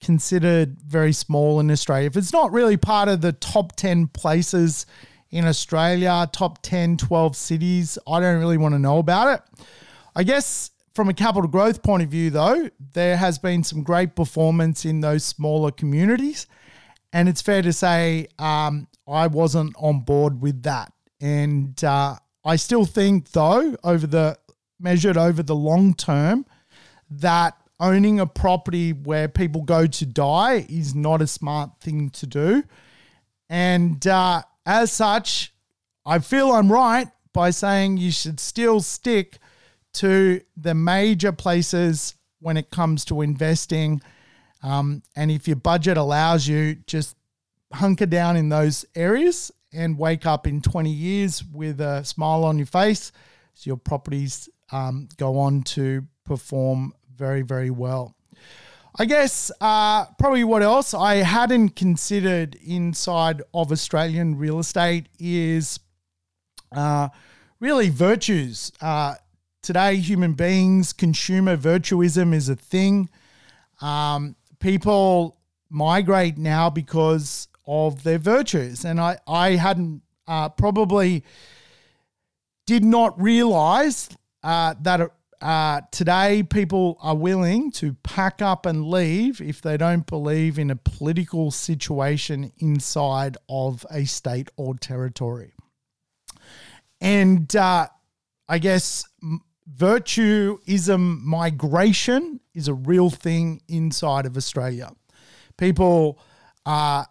considered 0.00 0.80
very 0.82 1.12
small 1.12 1.60
in 1.60 1.70
Australia. 1.70 2.06
If 2.06 2.16
it's 2.16 2.32
not 2.32 2.52
really 2.52 2.76
part 2.76 3.08
of 3.08 3.20
the 3.20 3.32
top 3.32 3.74
10 3.76 4.08
places 4.08 4.86
in 5.30 5.46
Australia, 5.46 6.28
top 6.32 6.60
10, 6.62 6.98
12 6.98 7.36
cities, 7.36 7.98
I 8.06 8.20
don't 8.20 8.38
really 8.38 8.58
want 8.58 8.74
to 8.74 8.78
know 8.78 8.98
about 8.98 9.34
it. 9.34 9.66
I 10.14 10.24
guess 10.24 10.70
from 10.94 11.08
a 11.08 11.14
capital 11.14 11.48
growth 11.48 11.82
point 11.82 12.02
of 12.02 12.08
view, 12.08 12.30
though, 12.30 12.68
there 12.92 13.16
has 13.16 13.38
been 13.38 13.64
some 13.64 13.82
great 13.82 14.14
performance 14.14 14.84
in 14.84 15.00
those 15.00 15.24
smaller 15.24 15.70
communities. 15.70 16.46
And 17.12 17.28
it's 17.28 17.42
fair 17.42 17.62
to 17.62 17.72
say 17.72 18.28
um, 18.38 18.88
I 19.06 19.26
wasn't 19.26 19.74
on 19.78 20.00
board 20.00 20.40
with 20.40 20.62
that. 20.62 20.92
And 21.20 21.82
uh, 21.84 22.16
I 22.44 22.56
still 22.56 22.84
think, 22.84 23.30
though, 23.30 23.76
over 23.84 24.06
the 24.06 24.36
measured 24.80 25.16
over 25.16 25.42
the 25.42 25.54
long 25.54 25.94
term, 25.94 26.44
that 27.08 27.56
owning 27.78 28.20
a 28.20 28.26
property 28.26 28.92
where 28.92 29.28
people 29.28 29.62
go 29.62 29.86
to 29.86 30.06
die 30.06 30.66
is 30.68 30.94
not 30.94 31.22
a 31.22 31.26
smart 31.26 31.70
thing 31.80 32.10
to 32.10 32.26
do. 32.26 32.64
And 33.48 34.04
uh, 34.06 34.42
as 34.64 34.92
such, 34.92 35.52
I 36.04 36.18
feel 36.18 36.52
I'm 36.52 36.70
right 36.70 37.08
by 37.32 37.50
saying 37.50 37.96
you 37.96 38.10
should 38.10 38.40
still 38.40 38.80
stick 38.80 39.38
to 39.94 40.40
the 40.56 40.74
major 40.74 41.32
places 41.32 42.14
when 42.40 42.56
it 42.56 42.70
comes 42.70 43.04
to 43.06 43.22
investing. 43.22 44.00
Um, 44.62 45.02
and 45.16 45.30
if 45.30 45.46
your 45.46 45.56
budget 45.56 45.96
allows 45.96 46.46
you, 46.46 46.76
just 46.86 47.16
hunker 47.72 48.06
down 48.06 48.36
in 48.36 48.48
those 48.48 48.84
areas 48.94 49.50
and 49.72 49.98
wake 49.98 50.26
up 50.26 50.46
in 50.46 50.60
20 50.60 50.90
years 50.90 51.42
with 51.44 51.80
a 51.80 52.04
smile 52.04 52.44
on 52.44 52.58
your 52.58 52.66
face 52.66 53.12
so 53.54 53.68
your 53.68 53.76
properties 53.76 54.48
um, 54.70 55.08
go 55.16 55.38
on 55.38 55.62
to 55.62 56.06
perform 56.24 56.92
very, 57.16 57.42
very 57.42 57.70
well. 57.70 58.14
I 58.98 59.06
guess 59.06 59.50
uh, 59.60 60.06
probably 60.18 60.44
what 60.44 60.62
else 60.62 60.92
I 60.92 61.16
hadn't 61.16 61.70
considered 61.70 62.56
inside 62.56 63.40
of 63.54 63.72
Australian 63.72 64.36
real 64.36 64.58
estate 64.58 65.06
is 65.18 65.80
uh, 66.76 67.08
really 67.58 67.88
virtues. 67.88 68.70
Uh, 68.80 69.14
today, 69.62 69.96
human 69.96 70.32
beings, 70.34 70.92
consumer 70.92 71.56
virtuism 71.56 72.34
is 72.34 72.48
a 72.48 72.56
thing. 72.56 73.08
Um, 73.80 74.36
people 74.58 75.36
migrate 75.70 76.36
now 76.36 76.68
because 76.68 77.48
of 77.66 78.02
their 78.02 78.18
virtues. 78.18 78.84
And 78.84 79.00
I, 79.00 79.18
I 79.26 79.52
hadn't 79.52 80.02
uh, 80.26 80.48
probably 80.50 81.24
did 82.66 82.84
not 82.84 83.20
realize 83.20 84.08
uh, 84.42 84.74
that 84.82 85.10
uh, 85.40 85.80
today 85.90 86.42
people 86.42 86.98
are 87.00 87.16
willing 87.16 87.72
to 87.72 87.94
pack 88.02 88.40
up 88.42 88.66
and 88.66 88.86
leave 88.86 89.40
if 89.40 89.60
they 89.60 89.76
don't 89.76 90.06
believe 90.06 90.58
in 90.58 90.70
a 90.70 90.76
political 90.76 91.50
situation 91.50 92.52
inside 92.58 93.36
of 93.48 93.84
a 93.90 94.04
state 94.04 94.50
or 94.56 94.74
territory. 94.74 95.52
And 97.00 97.54
uh, 97.56 97.88
I 98.48 98.58
guess 98.58 99.04
virtueism 99.66 101.26
migration 101.26 102.40
is 102.54 102.68
a 102.68 102.74
real 102.74 103.10
thing 103.10 103.60
inside 103.68 104.26
of 104.26 104.36
Australia. 104.36 104.90
People 105.56 106.18
are 106.66 107.06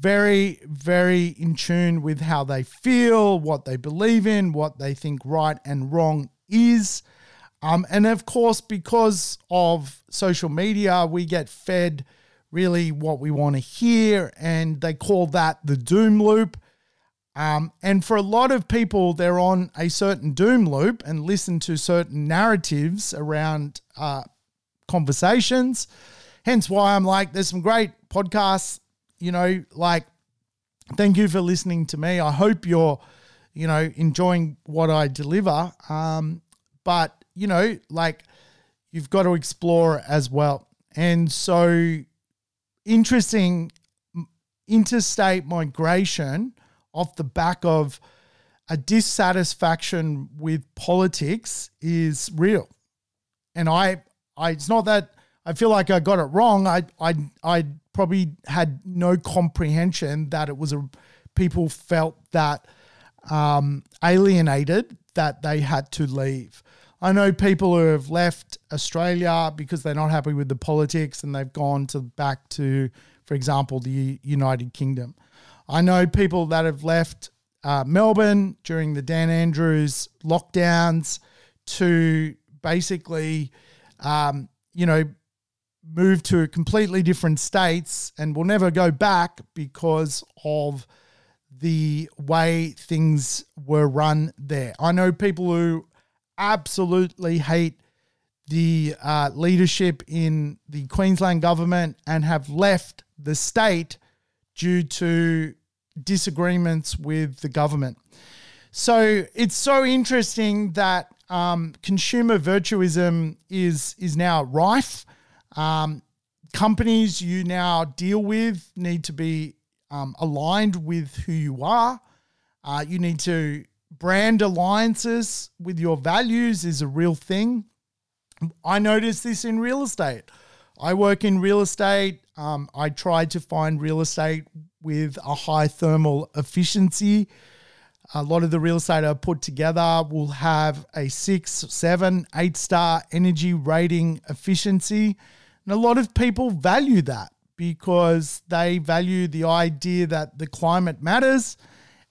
very, 0.00 0.60
very 0.64 1.26
in 1.26 1.54
tune 1.54 2.00
with 2.00 2.20
how 2.20 2.42
they 2.44 2.62
feel, 2.62 3.38
what 3.38 3.66
they 3.66 3.76
believe 3.76 4.26
in, 4.26 4.52
what 4.52 4.78
they 4.78 4.94
think 4.94 5.20
right 5.24 5.58
and 5.64 5.92
wrong 5.92 6.30
is. 6.48 7.02
Um, 7.62 7.86
and 7.90 8.06
of 8.06 8.24
course, 8.24 8.62
because 8.62 9.36
of 9.50 10.02
social 10.10 10.48
media, 10.48 11.04
we 11.04 11.26
get 11.26 11.50
fed 11.50 12.06
really 12.50 12.90
what 12.90 13.20
we 13.20 13.30
want 13.30 13.56
to 13.56 13.60
hear, 13.60 14.32
and 14.38 14.80
they 14.80 14.94
call 14.94 15.26
that 15.28 15.58
the 15.64 15.76
doom 15.76 16.22
loop. 16.22 16.56
Um, 17.40 17.72
and 17.82 18.04
for 18.04 18.18
a 18.18 18.22
lot 18.22 18.52
of 18.52 18.68
people, 18.68 19.14
they're 19.14 19.38
on 19.38 19.70
a 19.74 19.88
certain 19.88 20.32
doom 20.32 20.68
loop 20.68 21.02
and 21.06 21.22
listen 21.22 21.58
to 21.60 21.78
certain 21.78 22.28
narratives 22.28 23.14
around 23.14 23.80
uh, 23.96 24.24
conversations. 24.86 25.88
Hence 26.44 26.68
why 26.68 26.94
I'm 26.94 27.04
like, 27.04 27.32
there's 27.32 27.48
some 27.48 27.62
great 27.62 27.92
podcasts, 28.10 28.80
you 29.18 29.32
know, 29.32 29.64
like, 29.74 30.04
thank 30.98 31.16
you 31.16 31.28
for 31.28 31.40
listening 31.40 31.86
to 31.86 31.96
me. 31.96 32.20
I 32.20 32.30
hope 32.30 32.66
you're, 32.66 33.00
you 33.54 33.66
know, 33.66 33.90
enjoying 33.96 34.58
what 34.66 34.90
I 34.90 35.08
deliver. 35.08 35.72
Um, 35.88 36.42
but, 36.84 37.24
you 37.34 37.46
know, 37.46 37.78
like, 37.88 38.22
you've 38.92 39.08
got 39.08 39.22
to 39.22 39.32
explore 39.32 40.02
as 40.06 40.30
well. 40.30 40.68
And 40.94 41.32
so, 41.32 42.00
interesting 42.84 43.72
interstate 44.68 45.46
migration 45.46 46.52
off 46.92 47.16
the 47.16 47.24
back 47.24 47.64
of 47.64 48.00
a 48.68 48.76
dissatisfaction 48.76 50.28
with 50.38 50.64
politics 50.74 51.70
is 51.80 52.30
real. 52.34 52.68
And 53.54 53.68
I, 53.68 54.02
I, 54.36 54.50
it's 54.50 54.68
not 54.68 54.84
that 54.84 55.14
I 55.44 55.54
feel 55.54 55.70
like 55.70 55.90
I 55.90 56.00
got 56.00 56.18
it 56.18 56.24
wrong. 56.24 56.66
I, 56.66 56.84
I, 57.00 57.14
I 57.42 57.66
probably 57.92 58.36
had 58.46 58.80
no 58.84 59.16
comprehension 59.16 60.30
that 60.30 60.48
it 60.48 60.56
was 60.56 60.72
a 60.72 60.88
people 61.34 61.68
felt 61.68 62.16
that 62.32 62.66
um, 63.30 63.82
alienated 64.04 64.96
that 65.14 65.42
they 65.42 65.60
had 65.60 65.90
to 65.92 66.06
leave. 66.06 66.62
I 67.02 67.12
know 67.12 67.32
people 67.32 67.76
who 67.76 67.86
have 67.86 68.10
left 68.10 68.58
Australia 68.72 69.52
because 69.54 69.82
they're 69.82 69.94
not 69.94 70.10
happy 70.10 70.34
with 70.34 70.48
the 70.48 70.56
politics 70.56 71.22
and 71.24 71.34
they've 71.34 71.52
gone 71.52 71.86
to 71.88 72.00
back 72.00 72.48
to, 72.50 72.90
for 73.26 73.34
example, 73.34 73.80
the 73.80 74.20
United 74.22 74.74
Kingdom. 74.74 75.14
I 75.70 75.82
know 75.82 76.06
people 76.06 76.46
that 76.46 76.64
have 76.64 76.82
left 76.82 77.30
uh, 77.62 77.84
Melbourne 77.86 78.56
during 78.64 78.94
the 78.94 79.02
Dan 79.02 79.30
Andrews 79.30 80.08
lockdowns 80.24 81.20
to 81.66 82.34
basically, 82.60 83.52
um, 84.00 84.48
you 84.74 84.86
know, 84.86 85.04
move 85.94 86.22
to 86.24 86.48
completely 86.48 87.02
different 87.02 87.38
states 87.38 88.12
and 88.18 88.34
will 88.34 88.44
never 88.44 88.70
go 88.70 88.90
back 88.90 89.40
because 89.54 90.24
of 90.44 90.86
the 91.56 92.10
way 92.18 92.74
things 92.76 93.44
were 93.64 93.86
run 93.86 94.32
there. 94.38 94.74
I 94.80 94.90
know 94.92 95.12
people 95.12 95.52
who 95.52 95.86
absolutely 96.36 97.38
hate 97.38 97.80
the 98.48 98.96
uh, 99.00 99.30
leadership 99.34 100.02
in 100.08 100.58
the 100.68 100.86
Queensland 100.88 101.42
government 101.42 101.96
and 102.06 102.24
have 102.24 102.48
left 102.48 103.04
the 103.18 103.36
state 103.36 103.98
due 104.56 104.82
to 104.82 105.54
disagreements 106.04 106.98
with 106.98 107.40
the 107.40 107.48
government. 107.48 107.98
So 108.70 109.24
it's 109.34 109.56
so 109.56 109.84
interesting 109.84 110.72
that 110.72 111.08
um, 111.28 111.74
consumer 111.82 112.38
virtuism 112.38 113.36
is 113.48 113.94
is 113.98 114.16
now 114.16 114.44
rife. 114.44 115.06
Um, 115.56 116.02
companies 116.52 117.20
you 117.20 117.44
now 117.44 117.84
deal 117.84 118.22
with 118.22 118.70
need 118.76 119.04
to 119.04 119.12
be 119.12 119.54
um, 119.90 120.14
aligned 120.18 120.84
with 120.84 121.16
who 121.16 121.32
you 121.32 121.62
are. 121.62 122.00
Uh, 122.62 122.84
you 122.86 122.98
need 122.98 123.18
to 123.20 123.64
brand 123.90 124.42
alliances 124.42 125.50
with 125.58 125.78
your 125.78 125.96
values 125.96 126.64
is 126.64 126.82
a 126.82 126.86
real 126.86 127.14
thing. 127.14 127.64
I 128.64 128.78
noticed 128.78 129.24
this 129.24 129.44
in 129.44 129.60
real 129.60 129.82
estate. 129.82 130.24
I 130.80 130.94
work 130.94 131.24
in 131.24 131.40
real 131.40 131.60
estate. 131.60 132.20
Um, 132.36 132.68
I 132.74 132.88
try 132.88 133.26
to 133.26 133.40
find 133.40 133.80
real 133.80 134.00
estate 134.00 134.44
with 134.82 135.18
a 135.24 135.34
high 135.34 135.68
thermal 135.68 136.30
efficiency. 136.36 137.28
A 138.14 138.22
lot 138.22 138.42
of 138.42 138.50
the 138.50 138.58
real 138.58 138.76
estate 138.76 139.04
I 139.04 139.14
put 139.14 139.40
together 139.40 140.02
will 140.08 140.28
have 140.28 140.84
a 140.94 141.08
six, 141.08 141.50
seven, 141.68 142.26
eight 142.34 142.56
star 142.56 143.02
energy 143.12 143.54
rating 143.54 144.20
efficiency. 144.28 145.16
And 145.64 145.72
a 145.72 145.76
lot 145.76 145.98
of 145.98 146.12
people 146.14 146.50
value 146.50 147.02
that 147.02 147.32
because 147.56 148.42
they 148.48 148.78
value 148.78 149.28
the 149.28 149.44
idea 149.44 150.06
that 150.08 150.38
the 150.38 150.46
climate 150.46 151.02
matters. 151.02 151.56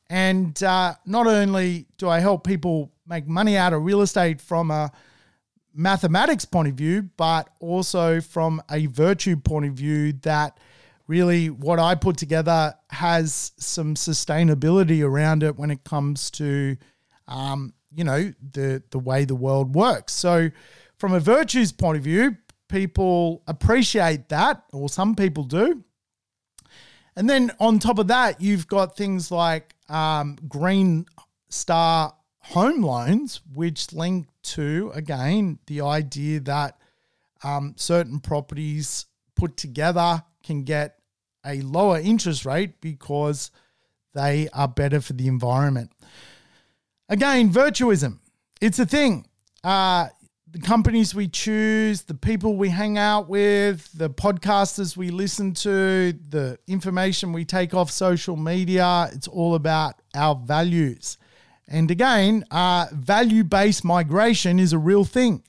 And 0.09 0.61
uh, 0.63 0.93
not 1.05 1.27
only 1.27 1.87
do 1.97 2.07
I 2.07 2.19
help 2.19 2.45
people 2.45 2.91
make 3.07 3.27
money 3.27 3.57
out 3.57 3.73
of 3.73 3.83
real 3.83 4.01
estate 4.01 4.39
from 4.39 4.71
a 4.71 4.91
mathematics 5.73 6.45
point 6.45 6.67
of 6.67 6.75
view, 6.75 7.09
but 7.17 7.49
also 7.59 8.21
from 8.21 8.61
a 8.71 8.85
virtue 8.85 9.35
point 9.35 9.65
of 9.65 9.73
view 9.73 10.13
that 10.21 10.59
really 11.09 11.49
what 11.49 11.79
I 11.79 11.95
put 11.95 12.17
together 12.17 12.75
has 12.91 13.51
some 13.57 13.95
sustainability 13.95 15.03
around 15.03 15.41
it 15.41 15.57
when 15.57 15.71
it 15.71 15.83
comes 15.83 16.29
to, 16.31 16.77
um, 17.27 17.73
you 17.93 18.03
know, 18.03 18.31
the 18.53 18.83
the 18.91 18.99
way 18.99 19.25
the 19.25 19.35
world 19.35 19.73
works. 19.73 20.13
So, 20.13 20.51
from 20.97 21.13
a 21.13 21.19
virtues 21.19 21.71
point 21.71 21.97
of 21.97 22.03
view, 22.03 22.37
people 22.69 23.41
appreciate 23.47 24.29
that, 24.29 24.63
or 24.71 24.87
some 24.87 25.15
people 25.15 25.43
do. 25.43 25.83
And 27.15 27.27
then 27.27 27.51
on 27.59 27.79
top 27.79 27.97
of 27.97 28.07
that, 28.07 28.39
you've 28.39 28.67
got 28.67 28.95
things 28.95 29.31
like 29.31 29.73
um, 29.89 30.37
Green 30.47 31.07
Star 31.49 32.13
home 32.41 32.83
loans, 32.83 33.41
which 33.51 33.91
link 33.93 34.27
to 34.43 34.91
again 34.93 35.57
the 35.65 35.81
idea 35.81 36.39
that 36.41 36.77
um, 37.43 37.73
certain 37.77 38.19
properties 38.19 39.07
put 39.35 39.57
together 39.57 40.23
can 40.43 40.63
get 40.63 40.98
a 41.45 41.61
lower 41.61 41.99
interest 41.99 42.45
rate 42.45 42.81
because 42.81 43.51
they 44.13 44.49
are 44.53 44.67
better 44.67 45.01
for 45.01 45.13
the 45.13 45.27
environment. 45.27 45.91
Again, 47.07 47.51
virtuism. 47.51 48.19
It's 48.61 48.79
a 48.79 48.85
thing. 48.85 49.25
Uh, 49.63 50.07
the 50.51 50.59
companies 50.59 51.13
we 51.13 51.27
choose, 51.27 52.03
the 52.03 52.13
people 52.13 52.55
we 52.55 52.69
hang 52.69 52.97
out 52.97 53.29
with, 53.29 53.91
the 53.93 54.09
podcasters 54.09 54.97
we 54.97 55.09
listen 55.09 55.53
to, 55.53 56.13
the 56.29 56.57
information 56.67 57.33
we 57.33 57.45
take 57.45 57.73
off 57.73 57.91
social 57.91 58.35
media, 58.35 59.09
it's 59.13 59.27
all 59.27 59.55
about 59.55 59.95
our 60.15 60.35
values. 60.35 61.17
And 61.67 61.91
again, 61.91 62.45
uh, 62.49 62.87
value 62.91 63.43
based 63.43 63.83
migration 63.83 64.59
is 64.59 64.73
a 64.73 64.79
real 64.79 65.05
thing, 65.05 65.43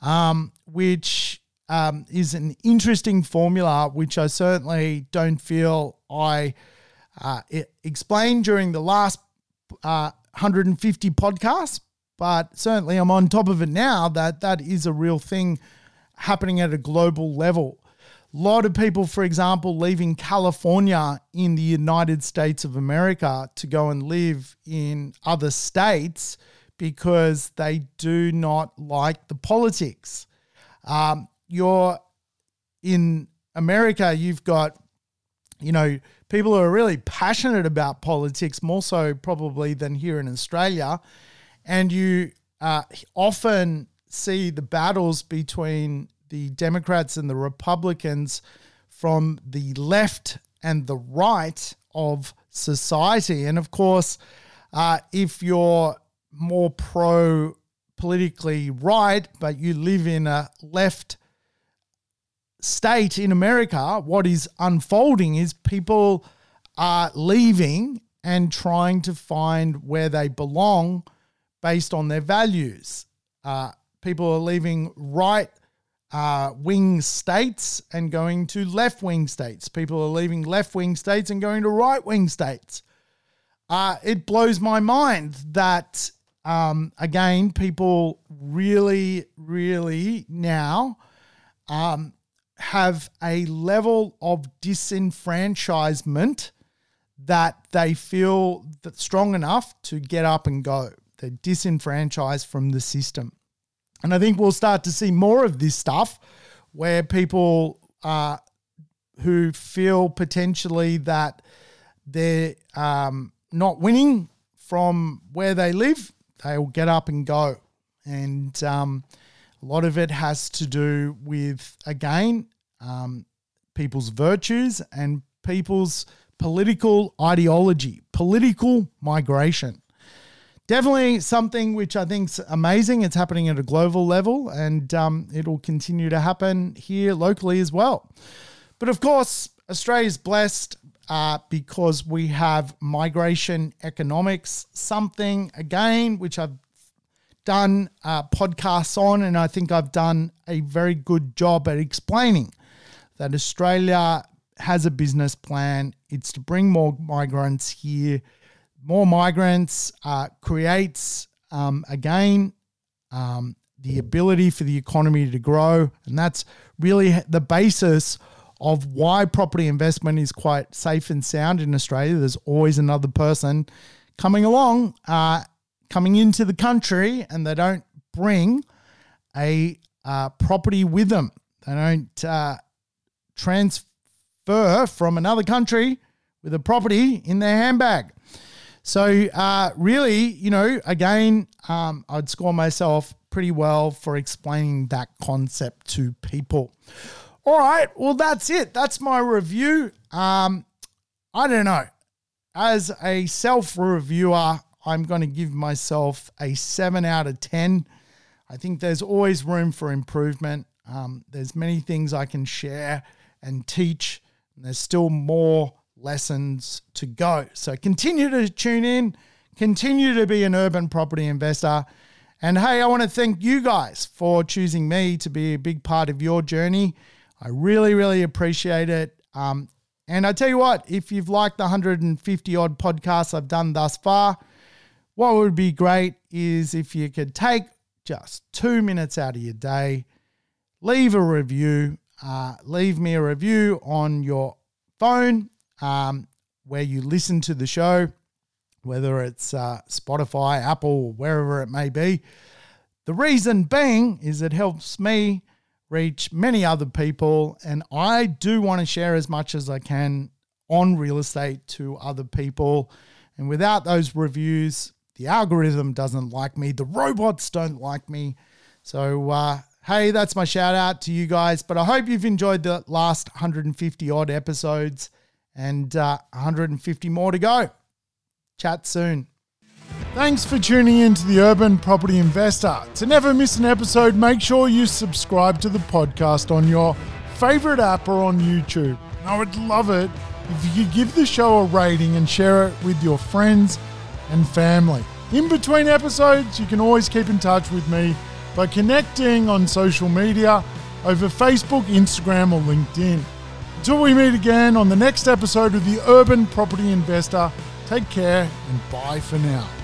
um, 0.00 0.52
which 0.66 1.41
um, 1.72 2.04
is 2.12 2.34
an 2.34 2.54
interesting 2.62 3.22
formula, 3.22 3.88
which 3.88 4.18
I 4.18 4.26
certainly 4.26 5.06
don't 5.10 5.40
feel 5.40 5.96
I 6.10 6.52
uh, 7.18 7.40
explained 7.82 8.44
during 8.44 8.72
the 8.72 8.80
last 8.80 9.18
uh, 9.82 10.10
150 10.32 11.10
podcasts, 11.12 11.80
but 12.18 12.58
certainly 12.58 12.98
I'm 12.98 13.10
on 13.10 13.26
top 13.28 13.48
of 13.48 13.62
it 13.62 13.70
now 13.70 14.10
that 14.10 14.42
that 14.42 14.60
is 14.60 14.84
a 14.84 14.92
real 14.92 15.18
thing 15.18 15.58
happening 16.16 16.60
at 16.60 16.74
a 16.74 16.78
global 16.78 17.34
level. 17.34 17.78
A 18.34 18.36
lot 18.36 18.66
of 18.66 18.74
people, 18.74 19.06
for 19.06 19.24
example, 19.24 19.78
leaving 19.78 20.14
California 20.14 21.22
in 21.32 21.54
the 21.54 21.62
United 21.62 22.22
States 22.22 22.66
of 22.66 22.76
America 22.76 23.48
to 23.54 23.66
go 23.66 23.88
and 23.88 24.02
live 24.02 24.56
in 24.66 25.14
other 25.24 25.50
states 25.50 26.36
because 26.76 27.48
they 27.56 27.86
do 27.96 28.30
not 28.30 28.78
like 28.78 29.28
the 29.28 29.34
politics. 29.34 30.26
Um, 30.84 31.28
you're 31.52 31.98
in 32.82 33.28
America, 33.54 34.14
you've 34.14 34.42
got, 34.42 34.74
you 35.60 35.70
know, 35.70 35.98
people 36.30 36.54
who 36.54 36.58
are 36.58 36.70
really 36.70 36.96
passionate 36.96 37.66
about 37.66 38.00
politics, 38.00 38.62
more 38.62 38.82
so 38.82 39.12
probably 39.12 39.74
than 39.74 39.94
here 39.94 40.18
in 40.18 40.28
Australia. 40.28 40.98
And 41.66 41.92
you 41.92 42.32
uh, 42.62 42.84
often 43.14 43.86
see 44.08 44.48
the 44.48 44.62
battles 44.62 45.22
between 45.22 46.08
the 46.30 46.48
Democrats 46.50 47.18
and 47.18 47.28
the 47.28 47.36
Republicans 47.36 48.40
from 48.88 49.38
the 49.46 49.74
left 49.74 50.38
and 50.62 50.86
the 50.86 50.96
right 50.96 51.74
of 51.94 52.32
society. 52.48 53.44
And 53.44 53.58
of 53.58 53.70
course, 53.70 54.16
uh, 54.72 55.00
if 55.12 55.42
you're 55.42 55.96
more 56.32 56.70
pro 56.70 57.54
politically 57.98 58.70
right, 58.70 59.28
but 59.38 59.58
you 59.58 59.74
live 59.74 60.06
in 60.06 60.26
a 60.26 60.48
left 60.62 61.18
state 62.62 63.18
in 63.18 63.32
America, 63.32 64.00
what 64.00 64.26
is 64.26 64.48
unfolding 64.58 65.34
is 65.34 65.52
people 65.52 66.24
are 66.78 67.10
leaving 67.14 68.00
and 68.24 68.52
trying 68.52 69.02
to 69.02 69.14
find 69.14 69.84
where 69.86 70.08
they 70.08 70.28
belong 70.28 71.02
based 71.60 71.92
on 71.92 72.08
their 72.08 72.20
values. 72.20 73.06
Uh, 73.44 73.72
people 74.00 74.32
are 74.32 74.38
leaving 74.38 74.92
right 74.96 75.50
uh, 76.12 76.52
wing 76.56 77.00
states 77.00 77.82
and 77.92 78.12
going 78.12 78.46
to 78.46 78.64
left 78.64 79.02
wing 79.02 79.26
states. 79.26 79.68
People 79.68 80.00
are 80.02 80.08
leaving 80.08 80.42
left 80.42 80.74
wing 80.74 80.94
states 80.94 81.30
and 81.30 81.40
going 81.40 81.62
to 81.62 81.68
right 81.68 82.04
wing 82.04 82.28
states. 82.28 82.82
Uh, 83.68 83.96
it 84.04 84.26
blows 84.26 84.60
my 84.60 84.78
mind 84.78 85.34
that, 85.52 86.10
um, 86.44 86.92
again, 86.98 87.50
people 87.52 88.20
really, 88.28 89.24
really 89.36 90.26
now 90.28 90.98
um, 91.68 92.12
have 92.62 93.10
a 93.22 93.44
level 93.46 94.16
of 94.22 94.46
disenfranchisement 94.60 96.52
that 97.24 97.56
they 97.72 97.92
feel 97.92 98.64
that 98.82 98.96
strong 98.98 99.34
enough 99.34 99.74
to 99.82 99.98
get 99.98 100.24
up 100.24 100.46
and 100.46 100.62
go. 100.62 100.90
They're 101.18 101.30
disenfranchised 101.30 102.46
from 102.46 102.70
the 102.70 102.80
system. 102.80 103.32
And 104.02 104.14
I 104.14 104.18
think 104.18 104.38
we'll 104.38 104.52
start 104.52 104.84
to 104.84 104.92
see 104.92 105.10
more 105.10 105.44
of 105.44 105.58
this 105.58 105.74
stuff 105.74 106.20
where 106.72 107.02
people 107.02 107.80
uh, 108.04 108.38
who 109.20 109.52
feel 109.52 110.08
potentially 110.08 110.98
that 110.98 111.42
they're 112.06 112.54
um, 112.76 113.32
not 113.50 113.80
winning 113.80 114.28
from 114.54 115.22
where 115.32 115.54
they 115.54 115.72
live, 115.72 116.12
they'll 116.42 116.66
get 116.66 116.88
up 116.88 117.08
and 117.08 117.26
go. 117.26 117.56
And 118.04 118.60
um, 118.62 119.04
a 119.62 119.66
lot 119.66 119.84
of 119.84 119.98
it 119.98 120.10
has 120.10 120.50
to 120.50 120.66
do 120.66 121.16
with, 121.22 121.76
again, 121.86 122.48
um, 122.82 123.26
people's 123.74 124.08
virtues 124.10 124.82
and 124.92 125.22
people's 125.42 126.06
political 126.38 127.14
ideology, 127.20 128.02
political 128.12 128.88
migration. 129.00 129.80
Definitely 130.66 131.20
something 131.20 131.74
which 131.74 131.96
I 131.96 132.04
think 132.04 132.30
is 132.30 132.40
amazing. 132.48 133.02
It's 133.02 133.16
happening 133.16 133.48
at 133.48 133.58
a 133.58 133.62
global 133.62 134.06
level 134.06 134.48
and 134.48 134.92
um, 134.94 135.28
it'll 135.34 135.58
continue 135.58 136.08
to 136.08 136.20
happen 136.20 136.74
here 136.76 137.14
locally 137.14 137.60
as 137.60 137.72
well. 137.72 138.08
But 138.78 138.88
of 138.88 139.00
course, 139.00 139.50
Australia 139.68 140.06
is 140.06 140.18
blessed 140.18 140.76
uh, 141.08 141.38
because 141.50 142.06
we 142.06 142.28
have 142.28 142.74
migration 142.80 143.74
economics, 143.82 144.66
something 144.72 145.50
again 145.54 146.18
which 146.18 146.38
I've 146.38 146.56
done 147.44 147.90
uh, 148.04 148.22
podcasts 148.24 148.96
on, 148.96 149.22
and 149.22 149.36
I 149.36 149.48
think 149.48 149.72
I've 149.72 149.92
done 149.92 150.32
a 150.46 150.60
very 150.60 150.94
good 150.94 151.36
job 151.36 151.68
at 151.68 151.78
explaining 151.78 152.52
that 153.18 153.34
Australia 153.34 154.24
has 154.58 154.86
a 154.86 154.90
business 154.90 155.34
plan. 155.34 155.94
It's 156.08 156.32
to 156.32 156.40
bring 156.40 156.70
more 156.70 156.96
migrants 157.00 157.70
here. 157.70 158.22
More 158.84 159.06
migrants 159.06 159.92
uh, 160.04 160.28
creates, 160.40 161.28
um, 161.50 161.84
again, 161.88 162.52
um, 163.10 163.56
the 163.78 163.98
ability 163.98 164.50
for 164.50 164.64
the 164.64 164.76
economy 164.76 165.30
to 165.30 165.38
grow. 165.38 165.90
And 166.06 166.18
that's 166.18 166.44
really 166.78 167.14
the 167.28 167.40
basis 167.40 168.18
of 168.60 168.86
why 168.86 169.24
property 169.24 169.66
investment 169.66 170.18
is 170.18 170.30
quite 170.30 170.74
safe 170.74 171.10
and 171.10 171.24
sound 171.24 171.60
in 171.60 171.74
Australia. 171.74 172.14
There's 172.14 172.36
always 172.44 172.78
another 172.78 173.08
person 173.08 173.66
coming 174.18 174.44
along, 174.44 174.94
uh, 175.08 175.42
coming 175.90 176.16
into 176.16 176.44
the 176.44 176.54
country, 176.54 177.26
and 177.28 177.44
they 177.46 177.54
don't 177.54 177.84
bring 178.14 178.64
a 179.36 179.78
uh, 180.04 180.28
property 180.30 180.84
with 180.84 181.08
them. 181.08 181.32
They 181.66 181.74
don't 181.74 182.24
uh, 182.24 182.56
transfer 183.36 184.86
from 184.86 185.18
another 185.18 185.42
country 185.42 185.98
with 186.42 186.54
a 186.54 186.58
property 186.58 187.16
in 187.24 187.38
their 187.38 187.56
handbag. 187.56 188.12
So, 188.82 189.28
uh, 189.32 189.70
really, 189.76 190.24
you 190.24 190.50
know, 190.50 190.80
again, 190.84 191.46
um, 191.68 192.04
I'd 192.08 192.28
score 192.28 192.52
myself 192.52 193.14
pretty 193.30 193.52
well 193.52 193.92
for 193.92 194.16
explaining 194.16 194.88
that 194.88 195.08
concept 195.22 195.86
to 195.90 196.12
people. 196.20 196.74
All 197.44 197.58
right, 197.58 197.88
well, 197.96 198.14
that's 198.14 198.50
it. 198.50 198.74
That's 198.74 199.00
my 199.00 199.18
review. 199.18 199.92
Um, 200.10 200.64
I 201.32 201.46
don't 201.46 201.64
know. 201.64 201.84
As 202.54 202.90
a 203.02 203.26
self 203.26 203.78
reviewer, 203.78 204.60
I'm 204.84 205.04
going 205.04 205.22
to 205.22 205.26
give 205.26 205.52
myself 205.52 206.30
a 206.40 206.54
seven 206.54 207.04
out 207.04 207.26
of 207.26 207.40
10. 207.40 207.86
I 208.50 208.56
think 208.56 208.80
there's 208.80 209.00
always 209.00 209.44
room 209.44 209.72
for 209.72 209.92
improvement. 209.92 210.66
Um, 210.88 211.24
there's 211.30 211.56
many 211.56 211.80
things 211.80 212.12
I 212.12 212.26
can 212.26 212.44
share 212.44 213.02
and 213.42 213.66
teach. 213.66 214.22
And 214.56 214.64
there's 214.64 214.78
still 214.78 215.10
more 215.10 215.74
lessons 215.96 216.82
to 216.94 217.06
go. 217.06 217.46
So 217.54 217.76
continue 217.76 218.30
to 218.30 218.48
tune 218.48 218.84
in, 218.84 219.16
continue 219.56 220.14
to 220.14 220.26
be 220.26 220.44
an 220.44 220.54
urban 220.54 220.88
property 220.88 221.26
investor. 221.26 221.84
And 222.40 222.58
hey, 222.58 222.82
I 222.82 222.86
want 222.86 223.02
to 223.02 223.08
thank 223.08 223.42
you 223.42 223.62
guys 223.62 224.06
for 224.06 224.42
choosing 224.42 224.88
me 224.88 225.16
to 225.18 225.30
be 225.30 225.54
a 225.54 225.58
big 225.58 225.82
part 225.82 226.10
of 226.10 226.20
your 226.20 226.42
journey. 226.42 226.94
I 227.40 227.48
really, 227.48 227.94
really 227.94 228.22
appreciate 228.22 228.90
it. 228.90 229.20
Um, 229.34 229.68
and 230.08 230.26
I 230.26 230.32
tell 230.32 230.48
you 230.48 230.58
what, 230.58 230.84
if 230.88 231.12
you've 231.12 231.28
liked 231.28 231.56
the 231.56 231.64
150 231.64 232.56
odd 232.56 232.78
podcasts 232.78 233.32
I've 233.32 233.48
done 233.48 233.72
thus 233.72 233.96
far, 233.96 234.36
what 235.14 235.34
would 235.34 235.54
be 235.54 235.72
great 235.72 236.14
is 236.30 236.74
if 236.74 236.94
you 236.94 237.08
could 237.10 237.34
take 237.34 237.64
just 238.04 238.42
two 238.52 238.82
minutes 238.82 239.18
out 239.18 239.36
of 239.36 239.42
your 239.42 239.54
day, 239.54 240.04
leave 240.80 241.14
a 241.14 241.20
review, 241.20 241.98
uh, 242.22 242.54
leave 242.64 242.98
me 242.98 243.14
a 243.14 243.22
review 243.22 243.80
on 243.82 244.22
your 244.22 244.56
phone 244.98 245.50
um, 245.80 246.28
where 246.66 246.82
you 246.82 247.02
listen 247.02 247.40
to 247.42 247.54
the 247.54 247.66
show, 247.66 248.08
whether 248.82 249.22
it's 249.22 249.52
uh, 249.52 249.80
Spotify, 249.88 250.62
Apple, 250.62 251.12
wherever 251.12 251.62
it 251.62 251.68
may 251.68 251.88
be. 251.88 252.22
The 253.04 253.14
reason 253.14 253.64
being 253.64 254.20
is 254.22 254.42
it 254.42 254.52
helps 254.52 255.00
me 255.00 255.42
reach 255.90 256.32
many 256.32 256.64
other 256.64 256.86
people, 256.86 257.58
and 257.64 257.82
I 257.92 258.26
do 258.26 258.62
want 258.62 258.80
to 258.80 258.86
share 258.86 259.14
as 259.14 259.28
much 259.28 259.54
as 259.54 259.68
I 259.68 259.80
can 259.80 260.30
on 260.68 260.96
real 260.96 261.18
estate 261.18 261.66
to 261.66 261.96
other 261.96 262.24
people. 262.24 262.90
And 263.36 263.48
without 263.48 263.84
those 263.84 264.14
reviews, 264.14 264.92
the 265.16 265.26
algorithm 265.26 265.92
doesn't 265.92 266.30
like 266.30 266.56
me, 266.56 266.72
the 266.72 266.84
robots 266.84 267.50
don't 267.50 267.80
like 267.80 268.08
me. 268.08 268.36
So, 268.82 269.30
uh, 269.30 269.58
hey, 269.84 270.10
that's 270.10 270.36
my 270.36 270.44
shout 270.44 270.74
out 270.74 271.02
to 271.02 271.12
you 271.12 271.26
guys. 271.26 271.62
But 271.62 271.76
I 271.76 271.84
hope 271.84 272.08
you've 272.08 272.24
enjoyed 272.24 272.62
the 272.62 272.84
last 272.86 273.28
150 273.34 274.10
odd 274.10 274.30
episodes 274.30 275.10
and 275.54 275.94
uh, 275.96 276.18
150 276.32 277.08
more 277.08 277.32
to 277.32 277.38
go. 277.38 277.70
Chat 278.58 278.86
soon. 278.86 279.26
Thanks 280.14 280.44
for 280.44 280.58
tuning 280.58 280.98
in 280.98 281.14
to 281.14 281.26
the 281.26 281.40
Urban 281.40 281.78
Property 281.78 282.18
Investor. 282.18 282.80
To 282.96 283.06
never 283.06 283.34
miss 283.34 283.58
an 283.58 283.64
episode, 283.64 284.14
make 284.14 284.40
sure 284.40 284.68
you 284.68 284.86
subscribe 284.86 285.60
to 285.62 285.68
the 285.68 285.78
podcast 285.78 286.50
on 286.50 286.68
your 286.68 286.94
favorite 287.36 287.80
app 287.80 288.08
or 288.08 288.22
on 288.22 288.38
YouTube. 288.40 288.98
I 289.24 289.38
would 289.38 289.54
love 289.56 289.90
it 289.90 290.10
if 290.48 290.76
you 290.76 290.84
could 290.84 290.94
give 290.94 291.14
the 291.14 291.26
show 291.26 291.58
a 291.58 291.64
rating 291.64 292.16
and 292.16 292.28
share 292.28 292.68
it 292.68 292.74
with 292.84 293.02
your 293.02 293.18
friends 293.18 293.78
and 294.30 294.46
family. 294.48 295.04
In 295.32 295.48
between 295.48 295.88
episodes, 295.88 296.60
you 296.60 296.66
can 296.66 296.80
always 296.80 297.08
keep 297.08 297.28
in 297.28 297.38
touch 297.38 297.70
with 297.70 297.88
me 297.88 298.14
by 298.54 298.66
connecting 298.66 299.48
on 299.48 299.66
social 299.66 300.08
media 300.08 300.64
over 301.04 301.28
Facebook, 301.28 301.82
Instagram, 301.84 302.52
or 302.52 302.60
LinkedIn. 302.60 303.22
Until 303.78 304.00
we 304.00 304.14
meet 304.14 304.34
again 304.34 304.76
on 304.76 304.88
the 304.88 304.96
next 304.96 305.26
episode 305.26 305.74
of 305.74 305.84
the 305.84 306.00
Urban 306.08 306.46
Property 306.46 306.92
Investor, 306.92 307.50
take 307.86 308.08
care 308.10 308.48
and 308.68 308.80
bye 308.92 309.20
for 309.20 309.38
now. 309.38 309.81